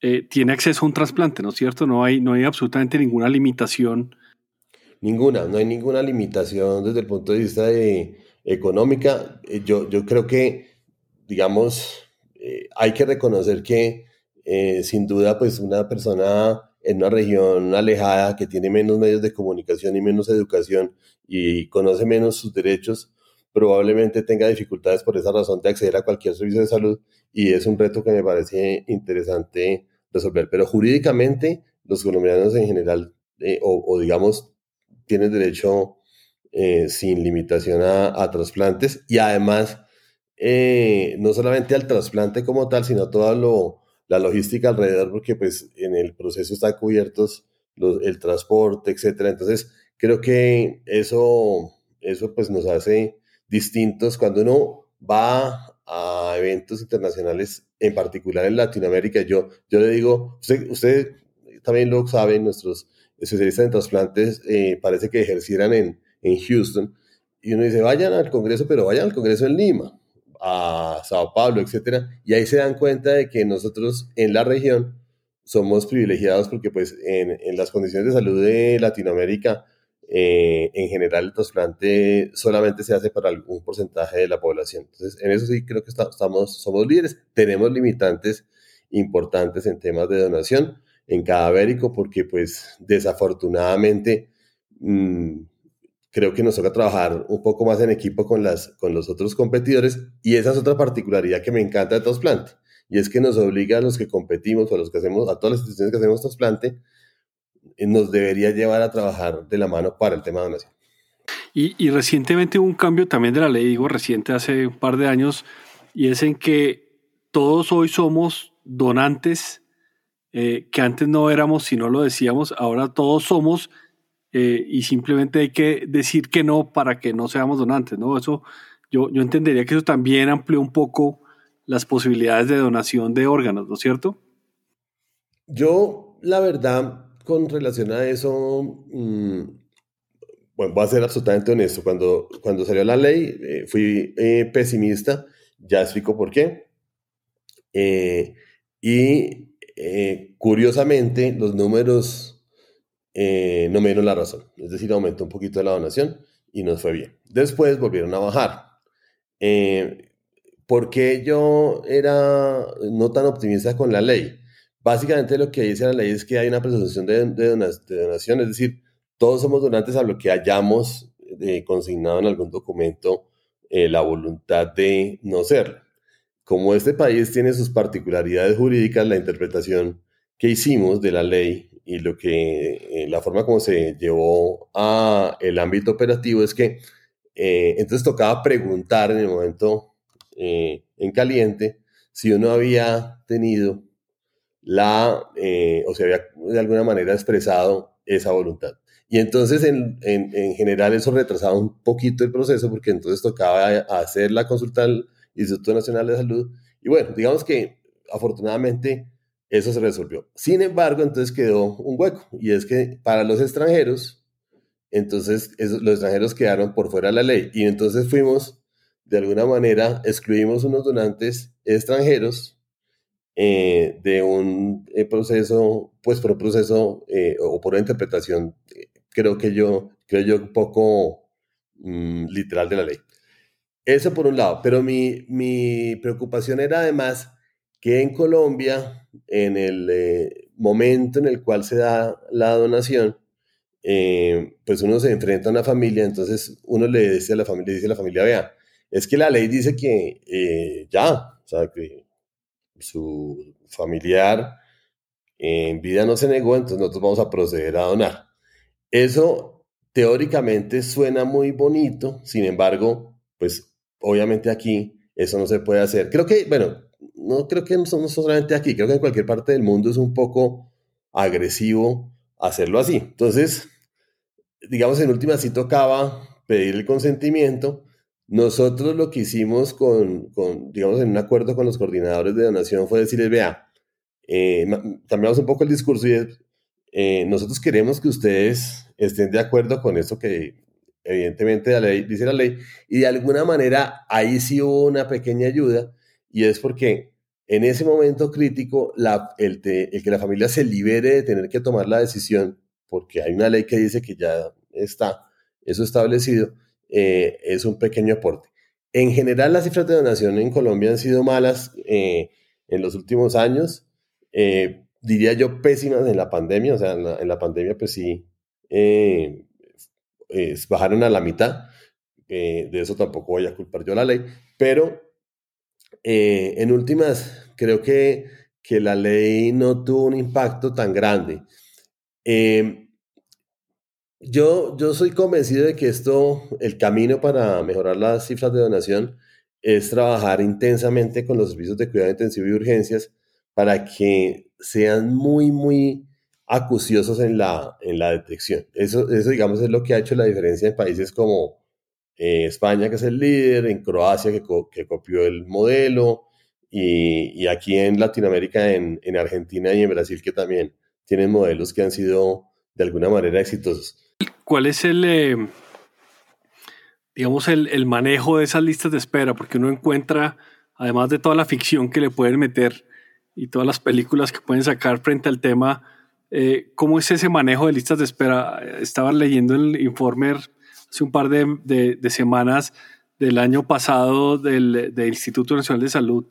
eh, 0.00 0.22
tiene 0.22 0.52
acceso 0.52 0.84
a 0.84 0.88
un 0.88 0.94
trasplante, 0.94 1.42
¿no 1.42 1.48
es 1.48 1.56
cierto? 1.56 1.86
No 1.86 2.04
hay, 2.04 2.20
no 2.20 2.34
hay 2.34 2.44
absolutamente 2.44 2.98
ninguna 2.98 3.28
limitación. 3.28 4.14
Ninguna, 5.00 5.46
no 5.46 5.58
hay 5.58 5.64
ninguna 5.64 6.02
limitación 6.02 6.84
desde 6.84 7.00
el 7.00 7.06
punto 7.06 7.32
de 7.32 7.38
vista 7.40 7.66
de, 7.66 8.18
económica. 8.44 9.40
Eh, 9.48 9.62
yo, 9.64 9.90
yo 9.90 10.06
creo 10.06 10.26
que, 10.26 10.76
digamos, 11.26 11.98
hay 12.76 12.92
que 12.92 13.04
reconocer 13.04 13.62
que 13.62 14.06
sin 14.82 15.06
duda, 15.06 15.38
pues 15.38 15.60
una 15.60 15.88
persona 15.88 16.71
en 16.82 16.98
una 16.98 17.10
región 17.10 17.74
alejada 17.74 18.36
que 18.36 18.46
tiene 18.46 18.70
menos 18.70 18.98
medios 18.98 19.22
de 19.22 19.32
comunicación 19.32 19.96
y 19.96 20.00
menos 20.00 20.28
educación 20.28 20.94
y 21.26 21.68
conoce 21.68 22.04
menos 22.06 22.36
sus 22.36 22.52
derechos, 22.52 23.12
probablemente 23.52 24.22
tenga 24.22 24.48
dificultades 24.48 25.02
por 25.02 25.16
esa 25.16 25.32
razón 25.32 25.60
de 25.60 25.70
acceder 25.70 25.96
a 25.96 26.02
cualquier 26.02 26.34
servicio 26.34 26.60
de 26.60 26.66
salud 26.66 27.00
y 27.32 27.52
es 27.52 27.66
un 27.66 27.78
reto 27.78 28.02
que 28.02 28.10
me 28.10 28.24
parece 28.24 28.84
interesante 28.88 29.86
resolver. 30.12 30.48
Pero 30.50 30.66
jurídicamente 30.66 31.64
los 31.84 32.02
colombianos 32.02 32.54
en 32.54 32.66
general, 32.66 33.14
eh, 33.40 33.58
o, 33.62 33.98
digamos, 34.00 34.54
tienen 35.06 35.32
derecho 35.32 35.96
eh, 36.52 36.88
sin 36.88 37.22
limitación 37.22 37.82
a, 37.82 38.30
trasplantes 38.30 39.04
y 39.08 39.18
además 39.18 39.78
eh, 40.36 41.16
no 41.18 41.32
solamente 41.32 41.74
al 41.74 41.86
trasplante 41.86 42.44
como 42.44 42.68
tal, 42.68 42.84
sino 42.84 43.10
toda 43.10 43.34
lo, 43.34 43.81
la 44.12 44.18
logística 44.18 44.68
alrededor, 44.68 45.10
porque 45.10 45.36
pues 45.36 45.70
en 45.74 45.96
el 45.96 46.14
proceso 46.14 46.52
están 46.52 46.74
cubiertos 46.74 47.46
los, 47.76 48.02
el 48.02 48.18
transporte, 48.18 48.90
etcétera. 48.90 49.30
Entonces, 49.30 49.72
creo 49.96 50.20
que 50.20 50.82
eso, 50.84 51.72
eso 52.02 52.34
pues 52.34 52.50
nos 52.50 52.66
hace 52.66 53.16
distintos 53.48 54.18
cuando 54.18 54.42
uno 54.42 54.86
va 55.00 55.78
a 55.86 56.34
eventos 56.36 56.82
internacionales, 56.82 57.66
en 57.80 57.94
particular 57.94 58.44
en 58.44 58.56
Latinoamérica. 58.56 59.22
Yo, 59.22 59.48
yo 59.70 59.80
le 59.80 59.88
digo, 59.88 60.36
usted, 60.42 60.70
usted 60.70 61.12
también 61.62 61.88
lo 61.88 62.06
sabe, 62.06 62.38
nuestros 62.38 62.88
especialistas 63.16 63.64
en 63.64 63.70
trasplantes 63.70 64.42
eh, 64.46 64.78
parece 64.82 65.08
que 65.08 65.22
ejercieran 65.22 65.72
en, 65.72 66.02
en 66.20 66.38
Houston. 66.38 66.94
Y 67.40 67.54
uno 67.54 67.64
dice, 67.64 67.80
vayan 67.80 68.12
al 68.12 68.28
Congreso, 68.28 68.66
pero 68.68 68.84
vayan 68.84 69.06
al 69.06 69.14
Congreso 69.14 69.46
en 69.46 69.56
Lima 69.56 70.01
a 70.42 71.00
Sao 71.04 71.32
Paulo, 71.32 71.60
etcétera, 71.60 72.10
y 72.24 72.34
ahí 72.34 72.46
se 72.46 72.56
dan 72.56 72.74
cuenta 72.74 73.10
de 73.12 73.30
que 73.30 73.44
nosotros 73.44 74.10
en 74.16 74.34
la 74.34 74.42
región 74.42 75.00
somos 75.44 75.86
privilegiados 75.86 76.48
porque 76.48 76.70
pues 76.70 76.96
en, 77.04 77.56
las 77.56 77.70
condiciones 77.70 78.08
de 78.08 78.20
salud 78.20 78.44
de 78.44 78.78
Latinoamérica, 78.80 79.64
eh, 80.08 80.70
en 80.74 80.88
general 80.88 81.26
el 81.26 81.32
trasplante 81.32 82.32
solamente 82.34 82.82
se 82.82 82.94
hace 82.94 83.10
para 83.10 83.28
algún 83.28 83.64
porcentaje 83.64 84.18
de 84.18 84.28
la 84.28 84.40
población. 84.40 84.88
Entonces, 84.90 85.22
en 85.22 85.30
eso 85.30 85.46
sí 85.46 85.64
creo 85.64 85.84
que 85.84 85.90
estamos, 85.90 86.60
somos 86.60 86.86
líderes. 86.86 87.18
Tenemos 87.34 87.72
limitantes 87.72 88.46
importantes 88.90 89.66
en 89.66 89.80
temas 89.80 90.08
de 90.08 90.20
donación 90.20 90.82
en 91.06 91.22
cadavérico 91.22 91.92
porque 91.92 92.24
pues 92.24 92.76
desafortunadamente 92.80 94.30
mmm, 94.80 95.42
creo 96.12 96.34
que 96.34 96.44
nos 96.44 96.54
toca 96.54 96.72
trabajar 96.72 97.26
un 97.28 97.42
poco 97.42 97.64
más 97.64 97.80
en 97.80 97.90
equipo 97.90 98.26
con, 98.26 98.44
las, 98.44 98.68
con 98.78 98.94
los 98.94 99.08
otros 99.08 99.34
competidores 99.34 99.98
y 100.22 100.36
esa 100.36 100.52
es 100.52 100.58
otra 100.58 100.76
particularidad 100.76 101.42
que 101.42 101.50
me 101.50 101.60
encanta 101.60 101.96
de 101.96 102.02
trasplante 102.02 102.52
y 102.88 102.98
es 102.98 103.08
que 103.08 103.20
nos 103.20 103.38
obliga 103.38 103.78
a 103.78 103.80
los 103.80 103.96
que 103.96 104.06
competimos 104.06 104.70
o 104.70 104.74
a 104.74 104.78
los 104.78 104.90
que 104.90 104.98
hacemos, 104.98 105.28
a 105.30 105.40
todas 105.40 105.52
las 105.52 105.60
instituciones 105.60 105.92
que 105.92 105.96
hacemos 105.96 106.20
trasplante, 106.20 106.78
eh, 107.78 107.86
nos 107.86 108.10
debería 108.10 108.50
llevar 108.50 108.82
a 108.82 108.90
trabajar 108.90 109.48
de 109.48 109.56
la 109.58 109.66
mano 109.66 109.96
para 109.98 110.14
el 110.14 110.22
tema 110.22 110.40
de 110.40 110.46
donación. 110.46 110.72
Y, 111.54 111.74
y 111.82 111.88
recientemente 111.88 112.58
hubo 112.58 112.66
un 112.66 112.74
cambio 112.74 113.08
también 113.08 113.32
de 113.32 113.40
la 113.40 113.48
ley, 113.48 113.64
digo 113.64 113.88
reciente 113.88 114.34
hace 114.34 114.66
un 114.66 114.78
par 114.78 114.98
de 114.98 115.08
años, 115.08 115.46
y 115.94 116.08
es 116.08 116.22
en 116.22 116.34
que 116.34 116.92
todos 117.30 117.72
hoy 117.72 117.88
somos 117.88 118.52
donantes, 118.64 119.62
eh, 120.32 120.68
que 120.70 120.82
antes 120.82 121.08
no 121.08 121.30
éramos 121.30 121.64
si 121.64 121.76
no 121.76 121.88
lo 121.88 122.02
decíamos, 122.02 122.54
ahora 122.58 122.88
todos 122.88 123.24
somos 123.24 123.70
eh, 124.32 124.64
y 124.66 124.82
simplemente 124.82 125.40
hay 125.40 125.50
que 125.50 125.84
decir 125.86 126.30
que 126.30 126.42
no 126.42 126.72
para 126.72 127.00
que 127.00 127.12
no 127.12 127.28
seamos 127.28 127.58
donantes, 127.58 127.98
¿no? 127.98 128.16
Eso, 128.16 128.42
yo, 128.90 129.10
yo 129.10 129.20
entendería 129.20 129.66
que 129.66 129.74
eso 129.74 129.84
también 129.84 130.30
amplió 130.30 130.58
un 130.60 130.72
poco 130.72 131.20
las 131.66 131.84
posibilidades 131.84 132.48
de 132.48 132.56
donación 132.56 133.12
de 133.12 133.26
órganos, 133.26 133.68
¿no 133.68 133.74
es 133.74 133.80
cierto? 133.80 134.18
Yo, 135.46 136.18
la 136.22 136.40
verdad, 136.40 137.04
con 137.24 137.48
relación 137.50 137.92
a 137.92 138.06
eso, 138.06 138.62
mm, 138.90 139.42
bueno, 140.56 140.74
voy 140.74 140.84
a 140.84 140.88
ser 140.88 141.02
absolutamente 141.02 141.52
honesto. 141.52 141.82
Cuando, 141.82 142.28
cuando 142.40 142.64
salió 142.64 142.84
la 142.84 142.96
ley, 142.96 143.38
eh, 143.42 143.66
fui 143.68 144.14
eh, 144.16 144.50
pesimista, 144.52 145.26
ya 145.58 145.82
explico 145.82 146.16
por 146.16 146.30
qué. 146.30 146.68
y 148.80 149.48
curiosamente, 150.38 151.32
los 151.38 151.54
números 151.54 152.31
eh, 153.14 153.68
no 153.70 153.80
me 153.80 153.88
dieron 153.88 154.04
la 154.04 154.14
razón. 154.14 154.44
Es 154.56 154.70
decir, 154.70 154.92
aumentó 154.92 155.24
un 155.24 155.30
poquito 155.30 155.62
la 155.62 155.72
donación 155.72 156.18
y 156.52 156.62
nos 156.62 156.80
fue 156.82 156.92
bien. 156.92 157.18
Después 157.28 157.78
volvieron 157.78 158.12
a 158.14 158.18
bajar. 158.18 158.64
Eh, 159.40 160.10
¿Por 160.66 160.90
qué 160.90 161.22
yo 161.24 161.82
era 161.86 162.66
no 162.90 163.10
tan 163.10 163.26
optimista 163.26 163.76
con 163.76 163.92
la 163.92 164.00
ley? 164.00 164.38
Básicamente 164.80 165.38
lo 165.38 165.50
que 165.50 165.62
dice 165.62 165.84
la 165.84 165.92
ley 165.92 166.10
es 166.10 166.24
que 166.24 166.38
hay 166.38 166.48
una 166.48 166.62
presunción 166.62 167.06
de, 167.06 167.24
donación, 167.26 168.40
es 168.40 168.48
decir, 168.48 168.82
todos 169.18 169.42
somos 169.42 169.62
donantes 169.62 169.96
a 169.96 170.02
lo 170.02 170.18
que 170.18 170.30
hayamos 170.30 171.12
eh, 171.40 171.62
consignado 171.64 172.18
en 172.20 172.26
algún 172.26 172.50
documento 172.50 173.28
la 173.70 174.02
voluntad 174.02 174.66
de 174.74 175.18
no 175.22 175.44
serlo. 175.44 175.78
Como 176.44 176.74
este 176.74 176.92
país 176.92 177.32
tiene 177.32 177.54
sus 177.54 177.70
particularidades 177.70 178.58
jurídicas, 178.58 179.06
la 179.06 179.16
interpretación 179.16 180.02
que 180.36 180.48
hicimos 180.48 181.00
de 181.00 181.12
la 181.12 181.22
ley 181.22 181.71
y 181.84 181.98
lo 181.98 182.16
que, 182.16 183.04
eh, 183.04 183.08
la 183.08 183.20
forma 183.20 183.44
como 183.44 183.60
se 183.60 183.96
llevó 183.98 184.70
a 184.74 185.36
el 185.40 185.58
ámbito 185.58 185.92
operativo 185.92 186.42
es 186.42 186.54
que 186.54 186.78
eh, 187.34 187.76
entonces 187.78 188.04
tocaba 188.04 188.42
preguntar 188.42 189.10
en 189.10 189.18
el 189.18 189.28
momento 189.28 189.94
eh, 190.36 190.84
en 190.96 191.12
caliente 191.12 191.80
si 192.12 192.32
uno 192.32 192.50
había 192.50 193.20
tenido 193.26 193.82
la, 194.60 195.30
o 195.86 195.94
se 195.94 196.04
había 196.04 196.20
de 196.36 196.58
alguna 196.58 196.84
manera 196.84 197.12
expresado 197.12 197.96
esa 198.06 198.32
voluntad. 198.32 198.74
Y 199.08 199.18
entonces 199.18 199.64
en, 199.64 199.98
en, 200.02 200.30
en, 200.34 200.54
general 200.54 200.92
eso 200.92 201.10
retrasaba 201.10 201.58
un 201.58 201.82
poquito 201.82 202.22
el 202.24 202.32
proceso 202.32 202.70
porque 202.70 202.90
entonces 202.90 203.22
tocaba 203.22 203.66
hacer 203.78 204.30
la 204.30 204.46
consulta 204.46 204.84
al 204.84 205.08
Instituto 205.34 205.74
Nacional 205.74 206.06
de 206.06 206.16
Salud. 206.16 206.50
Y 206.80 206.88
bueno, 206.88 207.10
digamos 207.16 207.44
que 207.44 207.78
afortunadamente 208.12 209.11
eso 209.52 209.70
se 209.70 209.80
resolvió. 209.80 210.30
Sin 210.34 210.62
embargo, 210.62 211.02
entonces 211.02 211.30
quedó 211.30 211.76
un 211.76 211.96
hueco 211.98 212.26
y 212.40 212.52
es 212.52 212.64
que 212.64 212.98
para 213.02 213.22
los 213.22 213.38
extranjeros, 213.38 214.24
entonces 214.90 215.50
los 215.58 215.92
extranjeros 215.92 216.34
quedaron 216.34 216.74
por 216.74 216.90
fuera 216.90 217.08
de 217.08 217.14
la 217.14 217.22
ley 217.22 217.50
y 217.52 217.64
entonces 217.64 218.08
fuimos, 218.08 218.64
de 219.04 219.18
alguna 219.18 219.44
manera, 219.44 220.00
excluimos 220.06 220.64
unos 220.64 220.84
donantes 220.84 221.54
extranjeros 221.66 222.58
eh, 223.36 224.00
de 224.02 224.22
un 224.22 224.86
eh, 224.94 225.04
proceso, 225.04 225.92
pues 226.02 226.20
por 226.20 226.32
un 226.32 226.38
proceso 226.38 227.04
eh, 227.08 227.36
o 227.38 227.60
por 227.60 227.74
una 227.74 227.80
interpretación, 227.80 228.56
creo 229.10 229.36
que 229.36 229.52
yo, 229.52 229.90
creo 230.06 230.22
yo, 230.22 230.36
un 230.36 230.52
poco 230.54 231.28
mm, 231.74 232.24
literal 232.30 232.70
de 232.70 232.76
la 232.76 232.84
ley. 232.84 232.96
Eso 233.84 234.14
por 234.14 234.26
un 234.26 234.38
lado, 234.38 234.60
pero 234.62 234.82
mi, 234.82 235.26
mi 235.28 235.96
preocupación 235.96 236.58
era 236.58 236.80
además 236.80 237.28
que 237.82 238.00
en 238.00 238.14
Colombia, 238.14 239.08
en 239.26 239.56
el 239.56 239.90
eh, 239.90 240.50
momento 240.56 241.18
en 241.18 241.26
el 241.26 241.42
cual 241.42 241.64
se 241.64 241.76
da 241.76 242.16
la 242.30 242.52
donación, 242.52 243.18
eh, 243.82 244.56
pues 244.64 244.82
uno 244.82 245.00
se 245.00 245.10
enfrenta 245.10 245.48
a 245.48 245.52
una 245.52 245.64
familia, 245.64 246.04
entonces 246.04 246.58
uno 246.62 246.86
le 246.86 247.14
dice 247.14 247.32
a 247.32 247.36
la 247.36 247.44
familia, 247.44 247.74
dice 247.74 247.86
a 247.86 247.88
la 247.90 247.96
familia, 247.96 248.22
vea, 248.22 248.52
es 248.88 249.08
que 249.08 249.16
la 249.16 249.30
ley 249.30 249.48
dice 249.48 249.74
que 249.74 250.22
eh, 250.24 250.86
ya, 250.92 251.12
o 251.12 251.42
sea, 251.44 251.72
que 251.74 252.06
su 252.78 253.56
familiar 253.66 254.54
en 255.36 255.82
vida 255.82 256.06
no 256.06 256.16
se 256.16 256.28
negó, 256.28 256.54
entonces 256.54 256.78
nosotros 256.78 257.02
vamos 257.02 257.18
a 257.18 257.30
proceder 257.30 257.76
a 257.76 257.82
donar. 257.82 258.26
Eso 258.92 259.66
teóricamente 259.92 260.82
suena 260.82 261.24
muy 261.24 261.50
bonito, 261.50 262.20
sin 262.24 262.44
embargo, 262.44 263.18
pues 263.38 263.74
obviamente 263.98 264.50
aquí 264.50 265.00
eso 265.16 265.36
no 265.36 265.48
se 265.48 265.58
puede 265.58 265.80
hacer. 265.80 266.10
Creo 266.10 266.26
que, 266.26 266.44
bueno, 266.44 266.91
no 267.38 267.48
creo 267.48 267.64
que 267.64 267.76
no 267.76 267.86
solamente 267.86 268.54
aquí, 268.54 268.74
creo 268.74 268.86
que 268.86 268.94
en 268.94 268.98
cualquier 268.98 269.26
parte 269.26 269.52
del 269.52 269.62
mundo 269.62 269.90
es 269.90 269.96
un 269.96 270.14
poco 270.14 270.70
agresivo 271.12 272.12
hacerlo 272.38 272.78
así. 272.78 272.96
Entonces, 272.96 273.68
digamos, 274.68 275.00
en 275.00 275.10
última 275.10 275.36
sí 275.36 275.50
tocaba 275.50 276.22
pedir 276.46 276.74
el 276.74 276.86
consentimiento. 276.86 277.84
Nosotros 278.26 278.96
lo 278.96 279.10
que 279.10 279.20
hicimos 279.20 279.74
con, 279.74 280.30
digamos, 280.72 281.00
en 281.00 281.10
un 281.10 281.16
acuerdo 281.18 281.54
con 281.54 281.66
los 281.66 281.78
coordinadores 281.78 282.34
de 282.34 282.44
donación 282.44 282.88
fue 282.88 283.00
decirles, 283.00 283.30
vea, 283.30 283.68
eh, 284.26 284.66
cambiamos 285.08 285.38
un 285.38 285.46
poco 285.46 285.64
el 285.64 285.70
discurso 285.70 286.08
y 286.08 286.28
eh, 286.92 287.24
nosotros 287.26 287.60
queremos 287.60 288.00
que 288.00 288.08
ustedes 288.08 288.86
estén 288.96 289.30
de 289.30 289.40
acuerdo 289.40 289.82
con 289.82 289.96
eso 289.96 290.18
que 290.18 290.62
evidentemente 291.04 291.72
la 291.72 291.80
ley, 291.80 292.04
dice 292.04 292.24
la 292.24 292.32
ley, 292.32 292.58
y 292.88 293.00
de 293.00 293.06
alguna 293.06 293.44
manera 293.44 294.06
ahí 294.08 294.40
sí 294.40 294.62
hubo 294.62 294.86
una 294.86 295.08
pequeña 295.08 295.48
ayuda, 295.48 295.92
y 296.30 296.44
es 296.44 296.60
porque 296.60 297.11
en 297.52 297.64
ese 297.64 297.84
momento 297.84 298.30
crítico, 298.30 298.94
la, 298.96 299.34
el, 299.36 299.60
el, 299.62 300.02
que 300.02 300.10
la 300.10 300.18
familia 300.18 300.48
se 300.48 300.64
libere 300.64 301.16
de 301.16 301.22
tener 301.22 301.50
que 301.50 301.60
tomar 301.60 301.86
la 301.86 301.98
decisión, 301.98 302.58
porque 302.88 303.22
hay 303.22 303.34
una 303.34 303.50
ley 303.50 303.64
que 303.64 303.76
dice 303.76 304.00
que 304.00 304.16
ya 304.16 304.54
está 304.72 305.26
eso 305.60 305.84
establecido, 305.84 306.54
eh, 306.88 307.38
es 307.44 307.66
un 307.66 307.78
pequeño 307.78 308.14
aporte. 308.14 308.48
En 308.94 309.12
general, 309.12 309.52
las 309.52 309.64
cifras 309.64 309.86
de 309.86 309.96
donación 309.96 310.38
en 310.38 310.50
Colombia 310.50 310.92
han 310.92 310.98
sido 310.98 311.22
malas 311.24 311.72
eh, 311.84 312.30
en 312.68 312.80
los 312.80 312.94
últimos 312.94 313.36
años. 313.36 313.86
Eh, 314.32 314.86
diría 315.02 315.34
yo, 315.34 315.60
pésimas 315.60 316.08
en 316.08 316.16
la 316.16 316.30
pandemia. 316.30 316.72
O 316.72 316.78
sea, 316.78 316.92
en 316.92 317.28
la, 317.28 317.38
pandemia, 317.38 317.76
pues 317.76 317.92
sí, 317.92 318.30
eh, 318.70 319.44
bajaron 320.70 321.02
a 321.02 321.10
la 321.10 321.20
mitad. 321.20 321.68
de 322.28 322.70
eso 322.72 322.96
tampoco 322.96 323.32
voy 323.32 323.46
a 323.46 323.54
culpar 323.54 323.84
yo 323.84 323.94
la 323.94 324.06
ley. 324.06 324.24
Pero 324.56 325.11
en 326.04 326.72
últimas, 326.72 327.50
creo 327.56 327.82
que, 327.82 328.26
que 328.62 328.80
la 328.80 328.94
ley 328.94 329.52
no 329.52 329.84
tuvo 329.84 330.04
un 330.04 330.16
impacto 330.16 330.74
tan 330.74 330.92
grande. 330.92 331.42
Yo, 334.24 334.76
yo 334.76 334.94
soy 334.94 335.10
convencido 335.10 335.66
de 335.66 335.74
que 335.74 335.88
esto, 335.88 336.42
el 336.60 336.78
camino 336.78 337.20
para 337.20 337.60
mejorar 337.64 337.96
las 337.96 338.26
cifras 338.28 338.52
de 338.52 338.60
donación 338.60 339.18
es 339.62 339.90
trabajar 339.90 340.40
intensamente 340.40 341.26
con 341.26 341.38
los 341.38 341.50
servicios 341.50 341.76
de 341.76 341.90
cuidado 341.90 342.12
intensivo 342.12 342.46
y 342.46 342.52
urgencias 342.52 343.10
para 343.54 343.84
que 343.84 344.48
sean 344.60 345.14
muy, 345.14 345.50
muy 345.50 346.06
acuciosos 346.46 347.18
en 347.18 347.36
la, 347.36 347.76
en 347.80 347.98
la 347.98 348.12
detección. 348.12 348.64
Eso, 348.74 349.10
eso, 349.10 349.30
digamos, 349.30 349.60
es 349.60 349.70
lo 349.70 349.82
que 349.82 349.94
ha 349.94 349.98
hecho 349.98 350.14
la 350.14 350.24
diferencia 350.24 350.68
en 350.68 350.76
países 350.76 351.10
como 351.10 351.61
eh, 352.16 352.46
España, 352.46 352.88
que 352.88 352.96
es 352.96 353.02
el 353.02 353.18
líder, 353.18 353.66
en 353.66 353.82
Croacia, 353.82 354.30
que, 354.32 354.42
que 354.70 354.86
copió 354.86 355.24
el 355.24 355.46
modelo, 355.46 356.24
y, 356.70 357.42
y, 357.42 357.48
aquí 357.48 357.76
en 357.76 358.00
Latinoamérica, 358.00 358.72
en, 358.72 358.98
en 359.02 359.16
Argentina 359.18 359.74
y 359.74 359.82
en 359.82 359.90
Brasil, 359.90 360.22
que 360.22 360.32
también 360.32 360.74
tienen 361.04 361.30
modelos 361.30 361.74
que 361.74 361.82
han 361.82 361.90
sido 361.90 362.44
de 362.74 362.84
alguna 362.84 363.08
manera 363.08 363.40
exitosos. 363.40 364.02
¿Cuál 364.44 364.66
es 364.66 364.84
el, 364.84 365.04
eh, 365.04 365.36
digamos, 367.14 367.48
el, 367.48 367.86
manejo 367.86 368.38
de 368.38 368.44
esas 368.44 368.62
listas 368.62 368.92
de 368.92 368.98
espera? 368.98 369.34
Porque 369.34 369.58
uno 369.58 369.68
encuentra, 369.68 370.36
además 370.74 371.10
de 371.10 371.18
toda 371.18 371.34
la 371.34 371.44
ficción 371.44 371.90
que 371.90 372.00
le 372.00 372.10
pueden 372.10 372.38
meter 372.38 372.86
y 373.34 373.48
todas 373.48 373.66
las 373.66 373.80
películas 373.80 374.32
que 374.32 374.40
pueden 374.40 374.64
sacar 374.64 375.00
frente 375.00 375.28
al 375.28 375.40
tema, 375.40 375.82
eh, 376.30 376.72
¿cómo 376.74 376.98
es 376.98 377.10
ese 377.10 377.28
manejo 377.28 377.66
de 377.66 377.72
listas 377.72 377.98
de 377.98 378.04
espera? 378.04 378.62
Estaba 378.80 379.12
leyendo 379.12 379.54
el 379.54 379.80
informe 379.80 380.34
hace 380.92 381.04
un 381.04 381.10
par 381.10 381.28
de, 381.28 381.98
semanas 382.10 382.72
del 383.18 383.38
año 383.38 383.66
pasado 383.66 384.36
del, 384.36 384.92
Instituto 384.96 385.56
Nacional 385.56 385.80
de 385.80 385.88
Salud 385.88 386.26